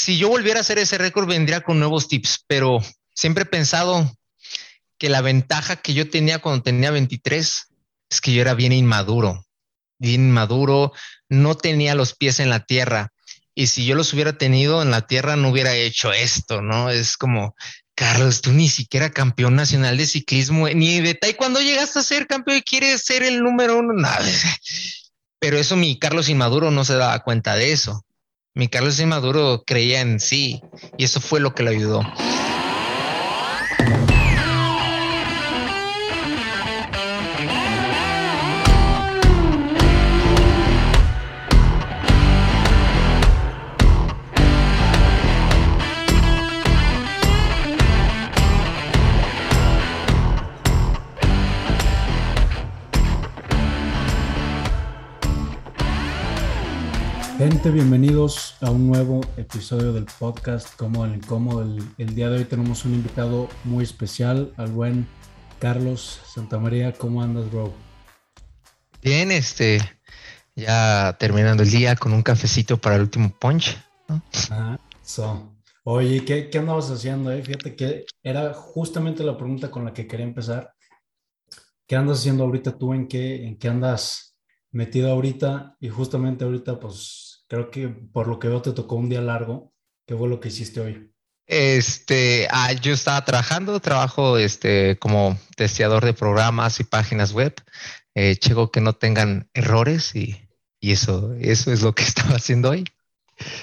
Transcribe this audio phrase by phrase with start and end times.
[0.00, 2.78] si yo volviera a hacer ese récord, vendría con nuevos tips, pero
[3.14, 4.10] siempre he pensado
[4.98, 7.66] que la ventaja que yo tenía cuando tenía 23
[8.10, 9.46] es que yo era bien inmaduro,
[9.98, 10.92] bien inmaduro,
[11.28, 13.12] no tenía los pies en la tierra.
[13.54, 16.90] Y si yo los hubiera tenido en la tierra, no hubiera hecho esto, ¿no?
[16.90, 17.56] Es como,
[17.94, 22.58] Carlos, tú ni siquiera campeón nacional de ciclismo, ni de cuando llegaste a ser campeón
[22.58, 24.24] y quieres ser el número uno, nada.
[25.40, 28.04] Pero eso mi Carlos Inmaduro no se daba cuenta de eso.
[28.58, 30.64] Mi Carlos Inmaduro creía en sí
[30.96, 32.02] y eso fue lo que le ayudó.
[57.58, 61.62] Gente, bienvenidos a un nuevo episodio del podcast Como el Incómodo.
[61.98, 65.08] El, día de hoy tenemos un invitado muy especial, al buen
[65.58, 66.92] Carlos Santamaría.
[66.92, 67.74] ¿Cómo andas, bro?
[69.02, 69.80] Bien, este,
[70.54, 73.76] ya terminando el día con un cafecito para el último punch.
[74.52, 75.52] Ah, so.
[75.82, 77.32] Oye, ¿qué, ¿qué andabas haciendo?
[77.32, 77.42] Eh?
[77.42, 80.74] Fíjate que era justamente la pregunta con la que quería empezar.
[81.88, 82.94] ¿Qué andas haciendo ahorita tú?
[82.94, 84.36] ¿En qué, en qué andas
[84.70, 85.76] metido ahorita?
[85.80, 89.72] Y justamente ahorita, pues Creo que por lo que veo te tocó un día largo.
[90.06, 91.12] ¿Qué fue lo que hiciste hoy?
[91.46, 97.54] Este, ah, yo estaba trabajando, trabajo este, como testeador de programas y páginas web.
[98.14, 100.36] Eh, checo que no tengan errores y,
[100.78, 102.84] y, eso, eso es lo que estaba haciendo hoy.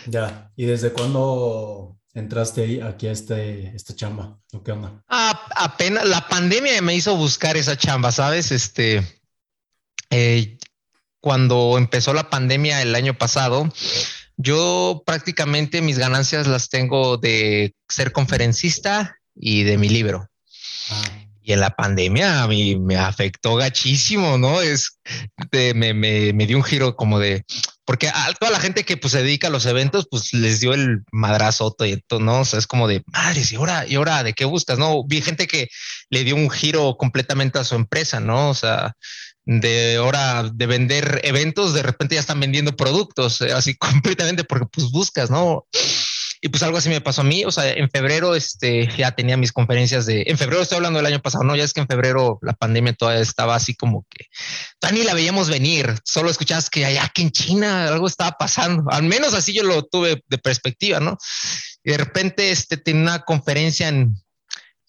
[0.08, 4.40] Ya, ¿y desde cuándo entraste ahí, aquí a este, esta chamba?
[4.64, 5.04] qué onda?
[5.08, 8.52] Ah, apenas la pandemia me hizo buscar esa chamba, ¿sabes?
[8.52, 9.04] Este,
[10.10, 10.58] eh,
[11.26, 13.68] cuando empezó la pandemia el año pasado,
[14.38, 20.30] yo prácticamente mis ganancias las tengo de ser conferencista y de mi libro.
[20.92, 21.04] Ah.
[21.42, 24.62] Y en la pandemia a mí me afectó gachísimo, ¿no?
[24.62, 25.00] Es,
[25.52, 27.44] me, me, me, dio un giro como de,
[27.86, 30.74] porque a toda la gente que pues se dedica a los eventos, pues les dio
[30.74, 32.42] el madrazo y todo, ¿no?
[32.42, 34.78] O sea, es como de, madres, ¿y ahora, ¿y ahora de qué buscas?
[34.78, 35.70] No, vi gente que
[36.12, 38.50] le dio un giro completamente a su empresa, ¿no?
[38.50, 38.94] O sea,
[39.46, 44.66] de hora de vender eventos, de repente ya están vendiendo productos, eh, así completamente porque
[44.72, 45.68] pues buscas, ¿no?
[46.42, 49.38] Y pues algo así me pasó a mí, o sea, en febrero este, ya tenía
[49.38, 51.56] mis conferencias de, en febrero estoy hablando del año pasado, ¿no?
[51.56, 54.28] Ya es que en febrero la pandemia todavía estaba así como que,
[54.80, 58.92] todavía ni la veíamos venir, solo escuchabas que allá que en China algo estaba pasando,
[58.92, 61.18] al menos así yo lo tuve de perspectiva, ¿no?
[61.84, 64.16] Y de repente este, tenía una conferencia en,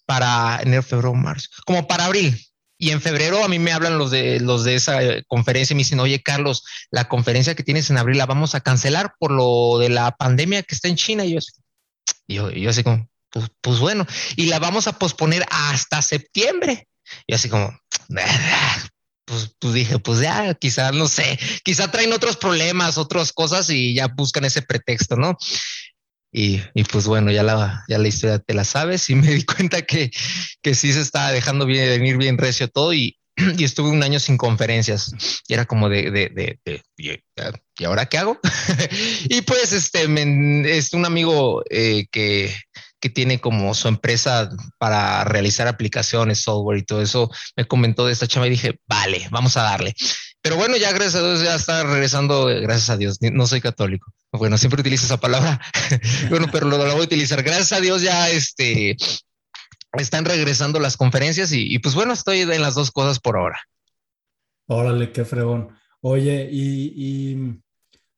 [0.05, 2.39] para enero, febrero, marzo, como para abril,
[2.77, 5.75] y en febrero a mí me hablan los de los de esa eh, conferencia y
[5.75, 9.31] me dicen, oye, Carlos, la conferencia que tienes en abril la vamos a cancelar por
[9.31, 11.25] lo de la pandemia que está en China.
[11.25, 11.39] Y yo,
[12.27, 14.05] yo, yo así como, pues, pues, bueno,
[14.35, 16.87] y la vamos a posponer hasta septiembre.
[17.25, 17.77] Y así como,
[19.25, 23.95] pues, pues dije, pues ya, quizá, no sé, quizá traen otros problemas, otras cosas y
[23.95, 25.37] ya buscan ese pretexto, ¿no?
[26.31, 26.61] Y,
[26.91, 30.11] pues bueno, ya la, ya la historia te la sabes y me di cuenta que,
[30.61, 33.17] que sí se estaba dejando bien, venir bien recio todo y,
[33.57, 35.11] y estuve un año sin conferencias
[35.47, 37.23] y era como de, de, de, de
[37.77, 38.39] ¿y ahora qué hago?
[39.29, 42.53] y pues este, me, es un amigo eh, que,
[42.99, 44.49] que tiene como su empresa
[44.79, 49.27] para realizar aplicaciones, software y todo eso, me comentó de esta chama y dije, vale,
[49.31, 49.93] vamos a darle.
[50.47, 54.13] Pero bueno, ya gracias a Dios ya está regresando, gracias a Dios, no soy católico.
[54.31, 55.59] Bueno, siempre utilizo esa palabra.
[56.29, 57.43] bueno, pero lo, lo, voy a utilizar.
[57.43, 58.95] Gracias a Dios ya este
[59.91, 63.59] están regresando las conferencias y, pues bueno, estoy en las dos cosas por ahora.
[64.67, 65.75] Órale, qué fregón.
[65.99, 67.59] Oye, y,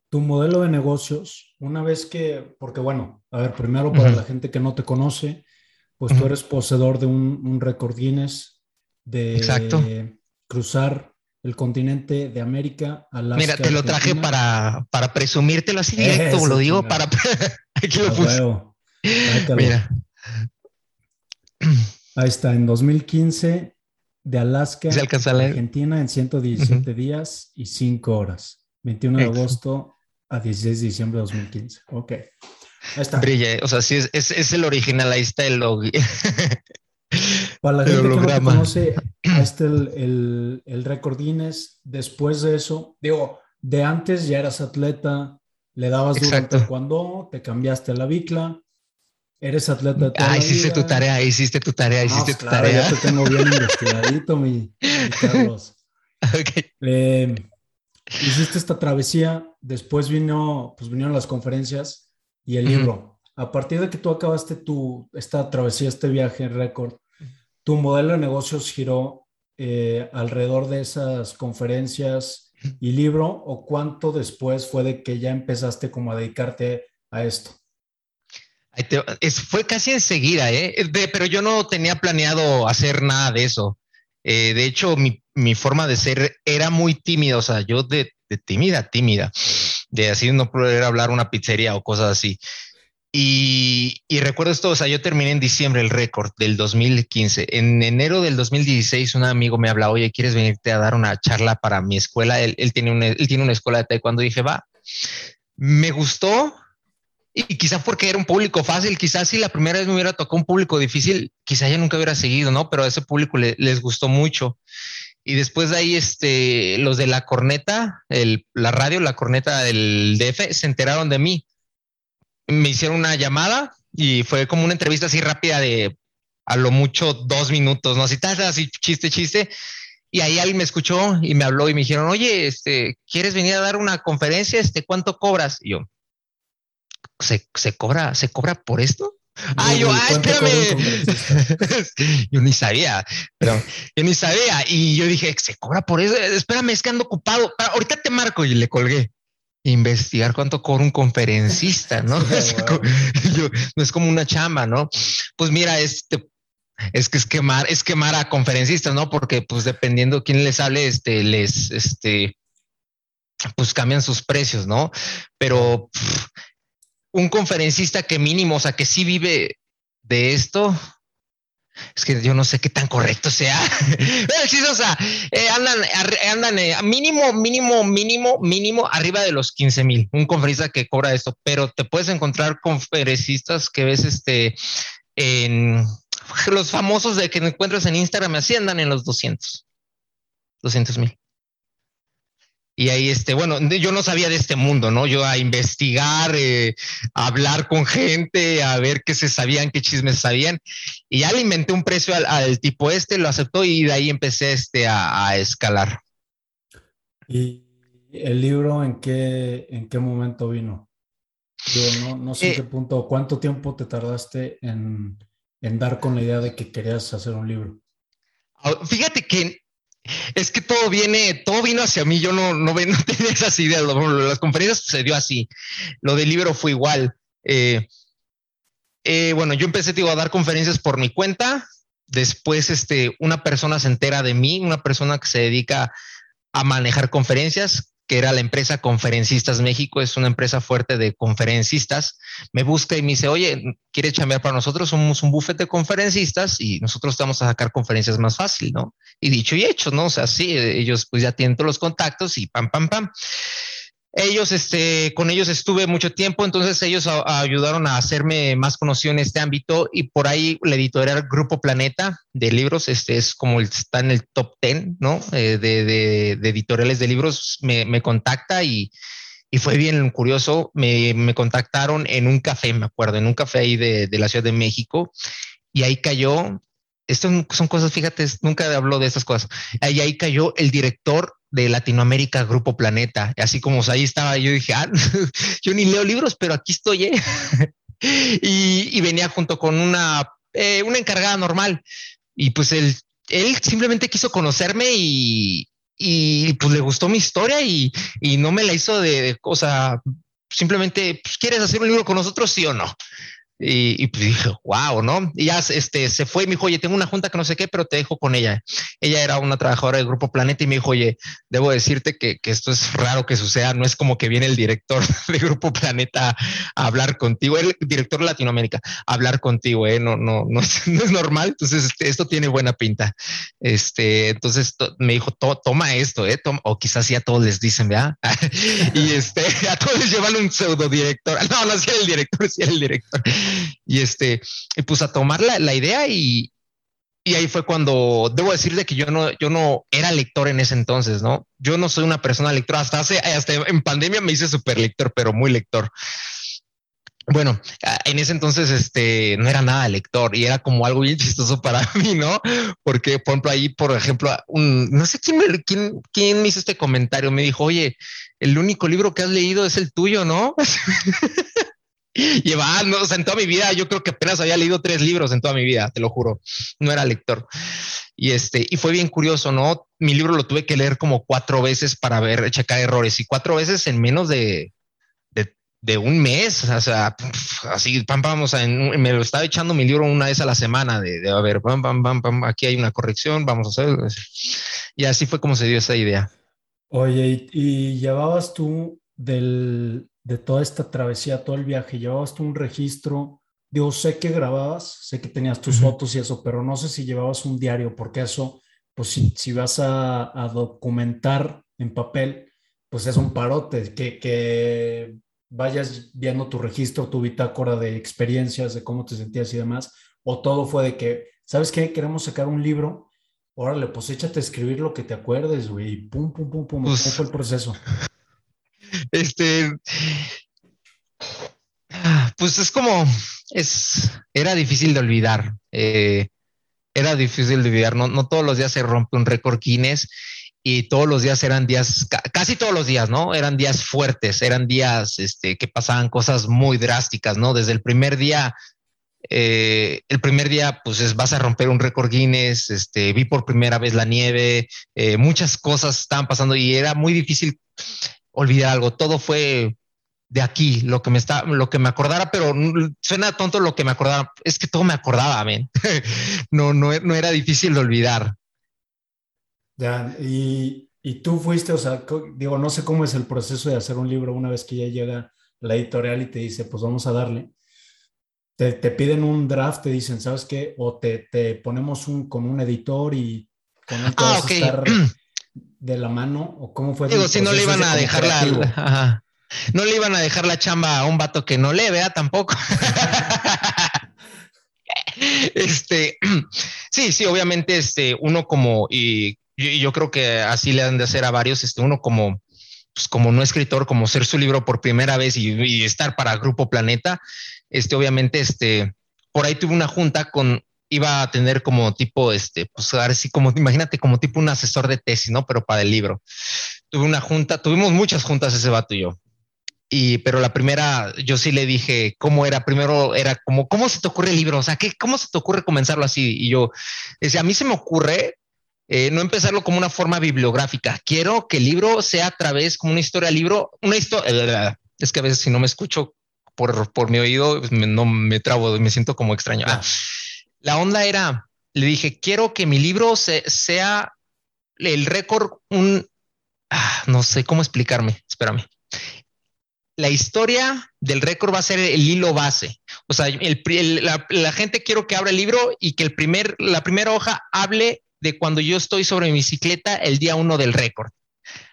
[0.10, 4.52] tu modelo de negocios, una vez que, porque bueno, a ver, primero para la gente
[4.52, 5.46] que no te conoce,
[5.98, 8.62] pues tú eres poseedor de un, un récord Guinness
[9.04, 9.84] de Exacto.
[10.48, 11.09] cruzar
[11.44, 13.42] el continente de América, Alaska.
[13.42, 17.06] Mira, te lo traje para, para presumírtelo así directo, lo digo para.
[17.76, 18.42] Aquí lo puse.
[19.56, 19.90] Mira.
[22.16, 23.76] Ahí está, en 2015,
[24.24, 28.66] de Alaska a Argentina en 117 días y 5 horas.
[28.84, 29.96] 21 de agosto
[30.30, 31.82] a 16 de diciembre de 2015.
[31.88, 32.12] Ok.
[32.12, 32.22] Ahí
[32.98, 33.20] está.
[33.20, 35.84] Brilla, o sea, sí, es, es, es el original, ahí está el log.
[37.62, 41.82] Para la gente que no conoce, este el, el, récord Guinness.
[41.84, 45.40] Después de eso, digo, de antes ya eras atleta,
[45.74, 48.62] le dabas duro cuando te cambiaste a la bicla,
[49.42, 50.14] eres atleta.
[50.18, 52.90] ah, hiciste tu tarea, hiciste tu tarea, hiciste tu tarea.
[52.90, 54.74] Ya te tengo bien investigadito, mi,
[55.22, 55.76] Carlos.
[56.82, 57.34] Eh,
[58.10, 62.12] hiciste esta travesía, después vino, pues vinieron las conferencias
[62.44, 63.22] y el libro.
[63.38, 66.96] a partir de que tú acabaste tu, esta travesía, este viaje récord,
[67.64, 69.28] tu modelo de negocios giró
[69.58, 75.92] eh, alrededor de esas conferencias y libro o cuánto después fue de que ya empezaste
[75.92, 77.52] como a dedicarte a esto?
[79.48, 80.74] fue casi enseguida, ¿eh?
[81.12, 83.78] pero yo no tenía planeado hacer nada de eso.
[84.24, 88.12] Eh, de hecho, mi, mi, forma de ser era muy tímida, o sea, yo de,
[88.30, 89.32] de tímida, tímida,
[89.90, 92.38] de así no poder hablar una pizzería o cosas así.
[93.12, 97.48] Y, recuerdo esto, o sea, yo terminé en diciembre el récord del 2015.
[97.52, 101.56] En enero del 2016 un amigo me habla, oye, ¿quieres venirte a dar una charla
[101.56, 102.40] para mi escuela?
[102.40, 104.22] Él, él tiene, una, él tiene una escuela de taekwondo.
[104.22, 104.66] Dije, va,
[105.56, 106.56] me gustó,
[107.34, 110.38] y quizá porque era un público fácil, quizás si la primera vez me hubiera tocado
[110.38, 112.70] un público difícil, quizá ya nunca hubiera seguido, ¿no?
[112.70, 114.58] Pero a ese público les gustó mucho.
[115.24, 120.18] Y después de ahí, este, los de la corneta, el, la radio, la corneta del
[120.18, 121.46] DF, se enteraron de mí.
[122.50, 125.98] Me hicieron una llamada y fue como una entrevista así rápida de
[126.46, 128.04] a lo mucho dos minutos, ¿no?
[128.04, 129.50] Así, así chiste, chiste.
[130.12, 133.54] Y ahí alguien me escuchó y me habló y me dijeron, oye, este, ¿quieres venir
[133.54, 134.60] a dar una conferencia?
[134.60, 135.60] Este, ¿cuánto cobras?
[135.62, 135.88] Y yo,
[137.20, 139.14] ¿se, se cobra, se cobra por esto?
[139.56, 140.76] Ah, yo, ah, espérame.
[142.32, 143.06] yo ni sabía,
[143.38, 143.62] pero
[143.96, 144.64] yo ni sabía.
[144.68, 146.16] Y yo dije, se cobra por eso.
[146.18, 147.54] Espérame, es que ando ocupado.
[147.74, 149.12] Ahorita te marco y le colgué.
[149.64, 152.20] Investigar cuánto cobra un conferencista, ¿no?
[153.76, 154.90] no es como una chamba, ¿no?
[155.36, 156.28] Pues mira, este,
[156.94, 159.10] es que es quemar, es quemar a conferencistas, ¿no?
[159.10, 162.38] Porque, pues, dependiendo quién les hable, este, les, este,
[163.56, 164.92] pues cambian sus precios, ¿no?
[165.38, 165.90] Pero
[167.12, 169.58] un conferencista que mínimo, o sea, que sí vive
[170.04, 170.78] de esto,
[171.96, 173.60] es que yo no sé qué tan correcto sea.
[173.98, 174.98] Pero sí, o sea,
[175.32, 175.80] eh, andan,
[176.32, 180.10] andan eh, mínimo, mínimo, mínimo, mínimo arriba de los 15 mil.
[180.12, 184.56] Un conferencista que cobra esto, pero te puedes encontrar conferencistas que ves este
[185.16, 185.86] en
[186.48, 189.66] los famosos de que encuentras en Instagram así andan en los 200,
[190.62, 191.18] 200 mil.
[192.80, 195.06] Y ahí, este, bueno, yo no sabía de este mundo, ¿no?
[195.06, 196.76] Yo a investigar, eh,
[197.14, 200.60] a hablar con gente, a ver qué se sabían, qué chismes sabían.
[201.10, 204.54] Y ya le inventé un precio al, tipo este, lo aceptó y de ahí empecé
[204.54, 206.00] este, a, escalar.
[207.28, 207.66] ¿Y
[208.14, 210.90] el libro en qué, en qué momento vino?
[211.74, 215.18] Yo no, sé en qué eh, punto, ¿cuánto tiempo te tardaste en,
[215.60, 217.82] en dar con la idea de que querías hacer un libro?
[218.56, 219.64] Ah, fíjate que
[220.36, 222.20] es que todo viene, todo vino hacia mí.
[222.20, 223.84] Yo no, no, no tenía esas ideas.
[223.84, 225.50] Las conferencias sucedió así.
[226.02, 227.16] Lo del libro fue igual.
[227.44, 227.88] Eh,
[229.04, 231.68] eh, bueno, yo empecé a dar conferencias por mi cuenta.
[232.08, 235.94] Después, este, una persona se entera de mí, una persona que se dedica
[236.52, 242.18] a manejar conferencias, que era la empresa Conferencistas México, es una empresa fuerte de conferencistas,
[242.54, 244.90] me busca y me dice, oye, ¿quieres chambear para nosotros?
[244.90, 248.96] Somos un bufete de conferencistas y nosotros estamos a sacar conferencias más fácil, ¿no?
[249.22, 250.06] Y dicho y hecho, ¿no?
[250.06, 253.12] O sea, sí, ellos pues ya tienen todos los contactos y pam, pam, pam.
[254.14, 259.20] Ellos, este, con ellos estuve mucho tiempo, entonces ellos ayudaron a hacerme más conocido en
[259.20, 264.00] este ámbito y por ahí la editorial Grupo Planeta de libros, este es como está
[264.00, 265.20] en el top 10, ¿no?
[265.32, 268.92] Eh, de, editoriales de libros, me, me contacta y,
[269.52, 273.60] y, fue bien curioso, me, me, contactaron en un café, me acuerdo, en un café
[273.60, 275.12] ahí de, de la Ciudad de México
[275.72, 276.62] y ahí cayó,
[277.10, 279.50] esto son cosas, fíjate, nunca hablo de estas cosas,
[279.82, 283.34] ahí, ahí cayó el director de Latinoamérica, Grupo Planeta.
[283.38, 284.90] Así como ahí estaba, yo dije, ah,
[285.64, 287.06] yo ni leo libros, pero aquí estoy.
[287.06, 287.24] ¿eh?
[288.42, 291.82] y, venía junto con una, eh, una encargada normal.
[292.36, 292.96] Y pues él,
[293.30, 298.64] él simplemente quiso conocerme y, y pues le gustó mi historia y, y no me
[298.64, 300.02] la hizo de, cosa,
[300.50, 302.94] simplemente, pues, ¿quieres hacer un libro con nosotros, sí o no?
[303.62, 305.34] Y, pues dije, wow, ¿no?
[305.36, 307.68] Y ya este, se fue me dijo, oye, tengo una junta que no sé qué,
[307.68, 308.64] pero te dejo con ella.
[309.02, 311.18] Ella era una trabajadora del Grupo Planeta y me dijo, oye,
[311.50, 315.04] debo decirte que, esto es raro que suceda, no es como que viene el director
[315.28, 316.38] de Grupo Planeta
[316.76, 320.00] a hablar contigo, el director de Latinoamérica, a hablar contigo, ¿eh?
[320.00, 323.14] No, no, no es, no es normal, entonces este, esto tiene buena pinta.
[323.60, 326.40] Este, entonces me dijo, toma esto, ¿eh?
[326.64, 328.16] o quizás ya todos les dicen, ¿verdad?
[328.94, 331.38] y este, a todos les llevan un pseudo director.
[331.50, 333.22] No, no, si era el director, si era el director
[333.86, 334.42] y este,
[334.76, 336.52] y pues a tomar la, idea y,
[337.24, 340.60] y ahí fue cuando debo decir de que yo no, yo no era lector en
[340.60, 341.48] ese entonces, ¿no?
[341.58, 342.80] Yo no soy una persona lectora.
[342.80, 345.92] Hasta hace, hasta en pandemia me hice súper lector, pero muy lector.
[347.32, 347.62] Bueno,
[348.06, 351.88] en ese entonces este no era nada lector y era como algo bien chistoso para
[351.96, 352.42] mí, ¿no?
[352.84, 356.60] Porque, por ejemplo, ahí, por ejemplo, un, no sé quién me, quién, quién me hizo
[356.60, 357.98] este comentario, me dijo, oye,
[358.40, 360.56] el único libro que has leído es el tuyo, ¿no?
[362.14, 365.32] llevando, o sea, en toda mi vida, yo creo que apenas había leído tres libros
[365.32, 366.40] en toda mi vida, te lo juro,
[366.80, 367.48] no era lector.
[368.16, 369.88] Y este, y fue bien curioso, ¿no?
[370.00, 373.56] Mi libro lo tuve que leer como cuatro veces para ver, checar errores y cuatro
[373.56, 374.74] veces en menos de,
[375.82, 377.16] de, un mes, o sea,
[377.72, 378.44] así, pam, pam,
[378.98, 381.62] me lo estaba echando mi libro una vez a la semana de, de a ver,
[381.62, 383.98] pam, pam, pam, pam, aquí hay una corrección, vamos a hacer.
[384.98, 386.30] Y así fue como se dio esa idea.
[386.90, 392.56] Oye, y llevabas tú del, de toda esta travesía, todo el viaje, llevabas tú un
[392.56, 396.90] registro, digo, sé que grababas, sé que tenías tus fotos y eso, pero no sé
[396.90, 398.62] si llevabas un diario, porque eso,
[398.94, 402.52] pues si, vas a, documentar en papel,
[402.90, 405.16] pues es un parote, que, que
[405.50, 410.42] vayas viendo tu registro, tu bitácora de experiencias, de cómo te sentías y demás, o
[410.42, 411.94] todo fue de que, ¿sabes qué?
[411.94, 413.10] Queremos sacar un libro,
[413.56, 416.96] órale, pues échate a escribir lo que te acuerdes, güey, pum, pum, pum, pum, ¿cómo
[416.96, 417.74] pues fue el proceso?
[419.12, 419.72] Este,
[422.38, 423.06] pues es como,
[423.52, 425.56] es, era difícil de olvidar.
[425.72, 426.28] Eh,
[426.94, 427.96] era difícil de olvidar.
[427.96, 430.08] No, no todos los días se rompe un récord Guinness
[430.64, 433.34] y todos los días eran días, casi todos los días, ¿no?
[433.34, 437.54] Eran días fuertes, eran días este, que pasaban cosas muy drásticas, ¿no?
[437.54, 438.54] Desde el primer día,
[439.30, 443.46] eh, el primer día, pues es, vas a romper un récord Guinness, este, vi por
[443.46, 447.58] primera vez la nieve, eh, muchas cosas estaban pasando y era muy difícil
[448.40, 448.94] olvidar algo.
[448.94, 449.78] Todo fue
[450.30, 452.54] de aquí, lo que me está, lo que me acordara, pero
[453.02, 454.32] suena tonto lo que me acordaba.
[454.44, 455.70] Es que todo me acordaba, men.
[456.52, 458.36] no, no, no era difícil de olvidar.
[459.78, 462.04] Ya, y, y, tú fuiste, o sea,
[462.36, 464.88] digo, no sé cómo es el proceso de hacer un libro una vez que ya
[464.88, 467.52] llega la editorial y te dice, pues vamos a darle.
[468.56, 470.76] Te, te piden un draft, te dicen, ¿sabes qué?
[470.78, 473.50] O te, te ponemos un, con un editor y
[473.88, 474.84] con un ah, estar
[475.80, 477.08] de la mano o cómo fue?
[477.08, 479.24] Digo, si no le iban a dejar la,
[479.74, 482.56] no le iban a dejar la chamba a un vato que no le vea tampoco.
[485.56, 486.18] este,
[486.92, 491.26] sí, sí, obviamente, este, uno como, y yo, creo que así le han de hacer
[491.26, 492.42] a varios, este, uno como,
[492.94, 496.38] pues como no escritor, como ser su libro por primera vez y, y estar para
[496.38, 497.20] Grupo Planeta,
[497.70, 498.94] este, obviamente, este,
[499.32, 503.30] por ahí tuve una junta con iba a tener como tipo, este, pues ahora sí,
[503.30, 505.46] como imagínate, como tipo un asesor de tesis, ¿no?
[505.46, 506.22] Pero para el libro.
[506.90, 509.20] Tuve una junta, tuvimos muchas juntas ese vato y yo.
[509.92, 512.64] Y, pero la primera, yo sí le dije cómo era.
[512.64, 514.60] Primero era como, ¿cómo se te ocurre el libro?
[514.60, 516.38] O sea, ¿qué, ¿cómo se te ocurre comenzarlo así?
[516.40, 516.72] Y yo,
[517.20, 518.36] decía, a mí se me ocurre
[518.88, 521.00] eh, no empezarlo como una forma bibliográfica.
[521.06, 524.78] Quiero que el libro sea a través como una historia libro, una historia.
[525.00, 526.14] Es que a veces si no me escucho
[526.56, 529.66] por, por mi oído, no me trabo me siento como extraño.
[529.66, 529.82] Ah,
[530.62, 534.14] la onda era, le dije, quiero que mi libro sea
[534.78, 536.08] el récord, un,
[536.70, 538.66] ah, no sé cómo explicarme, espérame.
[539.98, 542.80] La historia del récord va a ser el hilo base.
[543.08, 547.12] O sea, la, gente quiero que abra el libro y que el primer, la primera
[547.12, 551.12] hoja hable de cuando yo estoy sobre mi bicicleta el día uno del récord.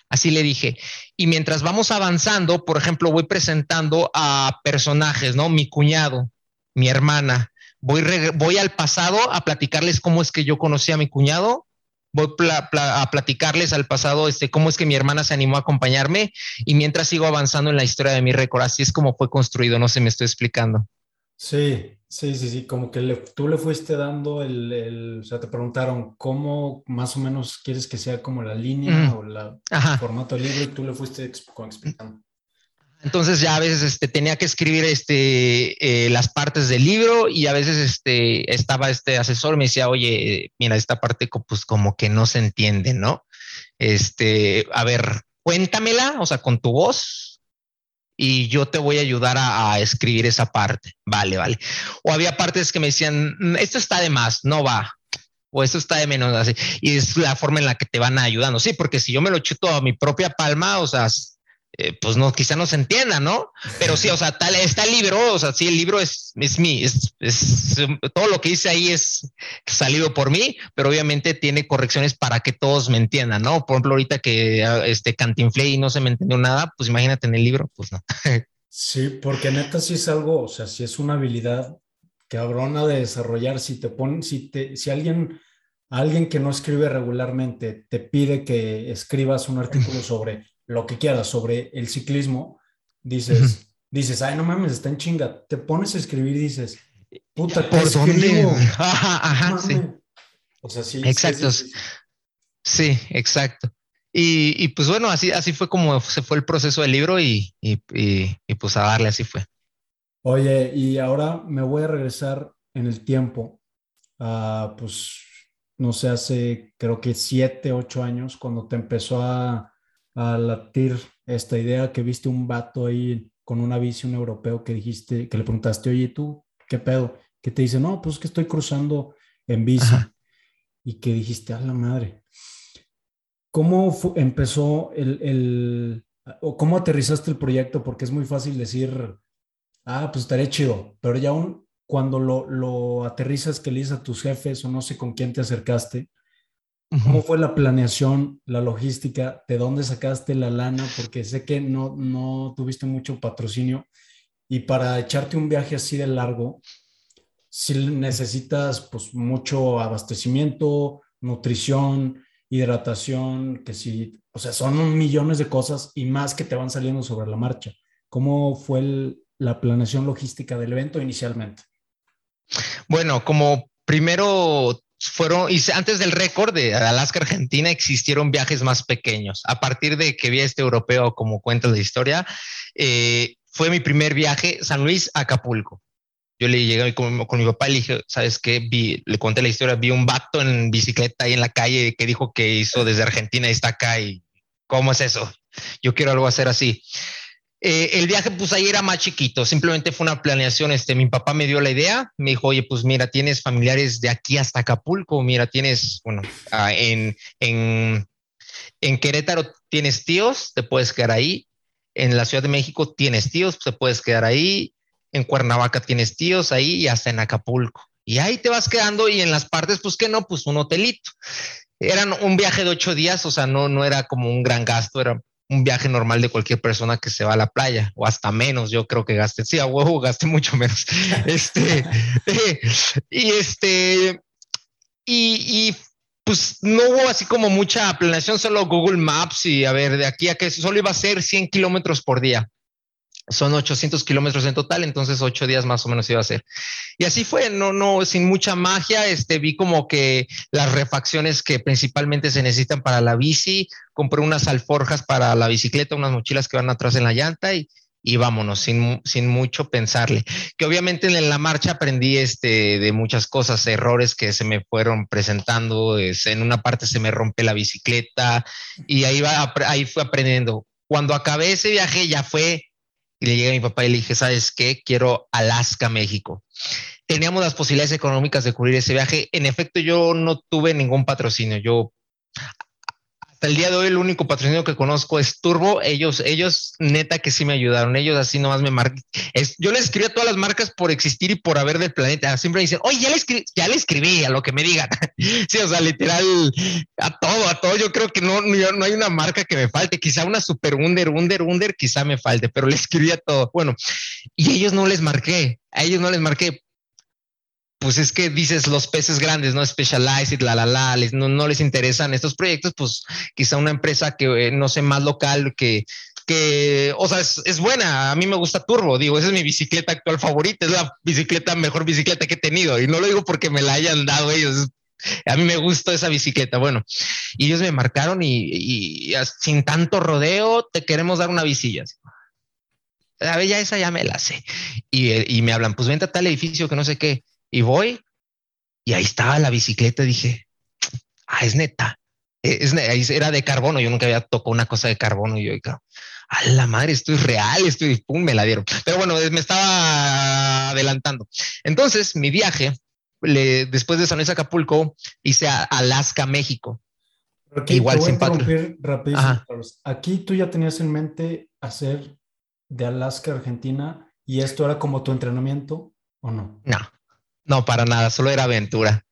[0.09, 0.77] Así le dije.
[1.17, 5.49] Y mientras vamos avanzando, por ejemplo, voy presentando a personajes, ¿no?
[5.49, 6.31] Mi cuñado,
[6.75, 7.53] mi hermana,
[7.87, 8.03] voy,
[8.35, 11.67] voy al pasado a platicarles cómo es que yo conocí a mi cuñado,
[12.13, 16.33] voy a platicarles al pasado este, cómo es que mi hermana se animó a acompañarme
[16.65, 19.79] y mientras sigo avanzando en la historia de mi récord, así es como fue construido,
[19.79, 20.89] no sé, me estoy explicando.
[21.37, 23.01] Sí, sí, sí, sí, como que
[23.37, 27.99] tú le fuiste dando el, o sea, te preguntaron cómo más o menos quieres que
[27.99, 32.21] sea como la línea o la, el formato del libro y tú le fuiste explicando.
[33.03, 37.47] Entonces ya a veces este, tenía que escribir este, eh, las partes del libro y
[37.47, 42.09] a veces este, estaba este asesor me decía, oye, mira, esta parte pues como que
[42.09, 43.25] no se entiende, ¿no?
[43.79, 47.41] Este, a ver, cuéntamela, o sea, con tu voz
[48.17, 50.95] y yo te voy a ayudar a, escribir esa parte.
[51.05, 51.59] Vale, vale.
[52.03, 54.95] O había partes que me decían, mm, esto está de más, no va.
[55.51, 56.55] O esto está de menos, así.
[56.81, 58.59] Y es la forma en la que te van ayudando.
[58.59, 61.09] Sí, porque si yo me lo chuto a mi propia palma, o sea,
[61.79, 63.53] eh, pues no, quizá no se entienda, ¿no?
[63.79, 66.59] Pero sí, o sea, tal, está el libro, o sea, sí, el libro es, es
[66.59, 67.15] mí, es,
[68.15, 69.33] todo lo que dice ahí es
[69.67, 73.67] salido por mí, pero obviamente tiene correcciones para que todos me entiendan, ¿no?
[73.67, 77.27] Por ejemplo, ahorita que ah, este cantinflé y no se me entendió nada, pues imagínate
[77.27, 78.01] en el libro, pues no.
[78.79, 81.79] Sí, porque neta sí es algo, o sea, si es una habilidad
[82.29, 85.41] cabrona de desarrollar, si te ponen, si te, si alguien,
[85.89, 91.29] alguien que no escribe regularmente te pide que escribas un artículo sobre lo que quieras
[91.29, 92.61] sobre el ciclismo,
[93.03, 95.47] dices, dices, ay, no mames, está en chinga.
[95.47, 96.79] Te pones a escribir y dices,
[97.35, 98.43] puta, ¿por dónde?
[98.79, 99.81] Ajá, sí.
[100.61, 101.01] O sea, sí.
[101.05, 101.51] Exacto.
[102.65, 103.71] Sí, exacto.
[104.19, 107.77] Y, pues bueno, así, así fue como se fue el proceso del libro y, y,
[108.59, 109.45] pues a darle así fue.
[110.23, 113.61] Oye, y ahora me voy a regresar en el tiempo,
[114.17, 115.21] pues,
[115.77, 119.76] no sé, hace creo que siete, ocho años, cuando te empezó a,
[120.17, 125.29] a latir esta idea que viste un vato ahí con una visión europeo que dijiste,
[125.29, 127.17] que le preguntaste, oye, ¿tú qué pedo?
[127.41, 129.15] Que te dice, no, pues que estoy cruzando
[129.47, 129.95] en bici.
[130.85, 132.23] Y que dijiste, a la madre.
[133.51, 136.05] ¿Cómo empezó el, el,
[136.41, 137.83] o cómo aterrizaste el proyecto?
[137.83, 139.17] Porque es muy fácil decir,
[139.85, 144.03] ah, pues estaré chido, pero ya aún cuando lo, lo aterrizas, que le dices a
[144.03, 146.09] tus jefes o no sé con quién te acercaste,
[146.89, 149.43] ¿Cómo fue la planeación, la logística?
[149.49, 150.87] ¿De dónde sacaste la lana?
[150.97, 153.87] Porque sé que no, no tuviste mucho patrocinio
[154.49, 156.61] y para echarte un viaje así de largo,
[157.49, 165.91] si necesitas pues mucho abastecimiento, nutrición, hidratación, que sí, o sea, son millones de cosas
[165.95, 167.73] y más que te van saliendo sobre la marcha.
[168.09, 171.65] ¿Cómo fue la planeación logística del evento inicialmente?
[172.89, 179.43] Bueno, como primero fueron, y antes del récord de Alaska Argentina existieron viajes más pequeños.
[179.45, 182.27] A partir de que vi a este europeo, como cuenta la historia,
[182.75, 185.83] eh, fue mi primer viaje San Luis Acapulco.
[186.39, 188.69] Yo le llegué con, mi papá y le dije, ¿sabes qué?
[189.05, 192.33] Le conté la historia, vi un vato en bicicleta ahí en la calle que dijo
[192.33, 194.23] que hizo desde Argentina y está acá y
[194.67, 195.33] ¿cómo es eso?
[195.83, 196.83] Yo quiero algo hacer así.
[197.61, 200.73] Eh, el viaje, pues ahí era más chiquito, simplemente fue una planeación.
[200.73, 204.11] Este, mi papá me dio la idea, me dijo, oye, pues mira, tienes familiares de
[204.11, 208.07] aquí hasta Acapulco, mira, tienes, bueno, ah, en, en,
[208.81, 211.47] en Querétaro tienes tíos, te puedes quedar ahí.
[211.95, 214.75] En la Ciudad de México tienes tíos, te puedes quedar ahí.
[215.13, 217.83] En Cuernavaca tienes tíos ahí y hasta en Acapulco.
[218.05, 221.11] Y ahí te vas quedando y en las partes, pues que no, pues un hotelito.
[221.81, 225.01] Eran un viaje de ocho días, o sea, no, no era como un gran gasto,
[225.01, 228.33] era un viaje normal de cualquier persona que se va a la playa, o hasta
[228.33, 229.45] menos, yo creo que gaste.
[229.45, 230.87] Sí, a huevo gaste mucho menos.
[231.27, 231.85] este,
[233.11, 234.21] y este,
[235.05, 235.77] y, y,
[236.25, 240.29] pues no hubo así como mucha planeación, solo Google Maps y a ver, de aquí
[240.29, 242.51] a que solo iba a ser 100 kilómetros por día
[243.29, 246.45] son 800 kilómetros en total, entonces ocho días más o menos iba a ser.
[246.99, 251.59] Y así fue, no, no, sin mucha magia, este, vi como que las refacciones que
[251.59, 256.57] principalmente se necesitan para la bici, compré unas alforjas para la bicicleta, unas mochilas que
[256.57, 257.69] van atrás en la llanta y,
[258.07, 260.23] y vámonos, sin, sin mucho pensarle.
[260.57, 265.09] Que obviamente en la marcha aprendí este, de muchas cosas, errores que se me fueron
[265.09, 268.47] presentando, es, en una parte se me rompe la bicicleta
[268.87, 269.23] y ahí,
[269.67, 270.65] ahí fui aprendiendo.
[270.87, 272.66] Cuando acabé ese viaje ya fue
[273.21, 274.83] y le llegué a mi papá y le dije, ¿sabes qué?
[274.85, 276.45] Quiero Alaska, México.
[277.07, 279.29] Teníamos las posibilidades económicas de cubrir ese viaje.
[279.33, 281.57] En efecto, yo no tuve ningún patrocinio.
[281.59, 281.93] Yo
[283.37, 285.83] hasta el día de hoy el único patrocinio que conozco es Turbo.
[285.83, 287.95] Ellos, ellos neta que sí me ayudaron.
[287.95, 289.03] Ellos así nomás me marcan.
[289.59, 292.35] Yo les escribí a todas las marcas por existir y por haber del planeta.
[292.39, 294.89] Siempre dicen, oye, ya le, escribí, ya le escribí a lo que me digan.
[295.19, 296.25] sí, o sea, literal,
[296.97, 297.77] a todo, a todo.
[297.77, 300.01] Yo creo que no, no, hay una marca que me falte.
[300.01, 303.51] Quizá una super under, under, under, quizá me falte, pero le escribí a todo.
[303.53, 303.77] Bueno,
[304.35, 305.61] y ellos no les marqué.
[305.73, 306.63] A ellos no les marqué
[307.87, 309.65] pues es que dices los peces grandes, ¿no?
[309.65, 313.05] Specialized, la, la, la, no, les interesan estos proyectos, pues
[313.37, 315.85] quizá una empresa que, eh, no sé, más local, que,
[316.27, 318.11] que, o sea, es, es, buena.
[318.11, 321.55] A mí me gusta Turbo, digo, esa es mi bicicleta actual favorita, es la bicicleta,
[321.55, 322.81] mejor bicicleta que he tenido.
[322.81, 324.67] Y no lo digo porque me la hayan dado ellos.
[325.25, 326.59] A mí me gustó esa bicicleta.
[326.59, 326.83] Bueno,
[327.39, 331.85] y ellos me marcaron y, y, sin tanto rodeo, te queremos dar una bicilla.
[333.21, 334.45] A ver, ya esa ya me la sé.
[334.91, 338.01] Y, y me hablan, pues vente tal edificio que no sé qué y voy
[338.85, 340.05] y ahí estaba la bicicleta.
[340.05, 340.47] Dije,
[341.27, 341.99] ah, es neta.
[342.43, 343.81] E, es, era de carbono.
[343.81, 345.39] Yo nunca había tocado una cosa de carbono.
[345.39, 345.53] Y yo,
[346.29, 348.65] a la madre, esto es real, esto y pum, me la dieron.
[348.85, 351.29] Pero bueno, me estaba adelantando.
[351.65, 352.73] Entonces, mi viaje,
[353.21, 356.81] después de San Luis Acapulco, hice a Alaska, México.
[357.69, 358.19] Igual sin
[358.81, 359.45] rapidísimo,
[359.85, 362.17] Aquí tú ya tenías en mente hacer
[362.69, 366.61] de Alaska, Argentina, y esto era como tu entrenamiento, ¿o no?
[366.65, 366.79] No,
[367.47, 369.05] no, para nada, solo era aventura,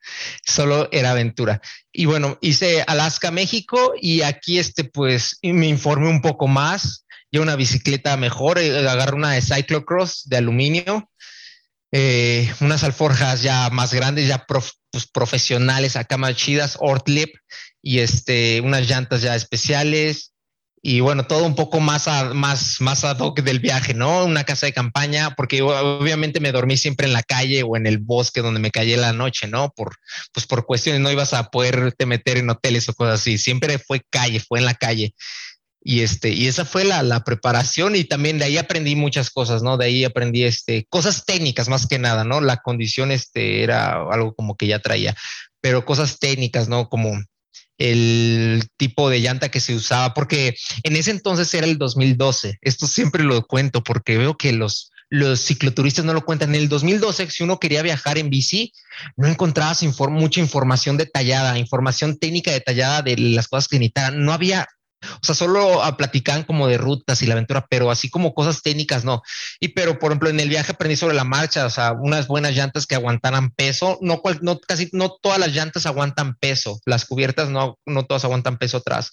[0.45, 1.61] solo era aventura.
[1.93, 7.43] Y bueno, hice Alaska, México y aquí este pues me informé un poco más, yo
[7.43, 11.09] una bicicleta mejor, eh, agarré una de cyclocross de aluminio,
[11.93, 14.75] eh, unas alforjas ya más grandes, ya pues,
[15.13, 17.35] profesionales, acá más chidas, Ortlip
[17.81, 20.34] y este, unas llantas ya especiales,
[20.87, 24.23] y bueno, todo un poco más, más, más ad hoc del viaje, ¿no?
[24.27, 27.97] Una casa de campaña, porque obviamente me dormí siempre en la calle o en el
[27.97, 29.71] bosque donde me callé la noche, ¿no?
[29.75, 29.97] Por,
[30.31, 34.03] pues por cuestiones no ibas a poderte meter en hoteles o cosas así, siempre fue
[34.11, 35.15] calle, fue en la calle.
[35.83, 39.63] Y este, y esa fue la, la, preparación y también de ahí aprendí muchas cosas,
[39.63, 39.79] ¿no?
[39.79, 42.43] De ahí aprendí este, cosas técnicas más que nada, ¿no?
[42.43, 45.17] La condición este, era algo como que ya traía,
[45.63, 46.91] pero cosas técnicas, ¿no?
[46.91, 47.23] Como
[47.79, 52.59] el tipo de llanta que se usaba, porque en ese entonces era el 2012.
[52.61, 56.55] Esto siempre lo cuento porque veo que los, los cicloturistas no lo cuentan.
[56.55, 58.73] En el 2012, si uno quería viajar en bici,
[59.17, 64.25] no encontrabas mucha información detallada, información técnica detallada de las cosas que necesitaban.
[64.25, 64.69] No había
[65.15, 68.63] o sea, solo a platican como de rutas y la aventura, pero así como cosas
[68.63, 69.23] técnicas, no.
[69.61, 72.55] Y pero, por ejemplo, en el viaje aprendí sobre la marcha, o sea, unas buenas
[72.55, 73.99] llantas que aguantaran peso.
[74.01, 76.81] No, no casi no todas las llantas aguantan peso.
[76.85, 79.11] Las cubiertas no, no todas aguantan peso atrás.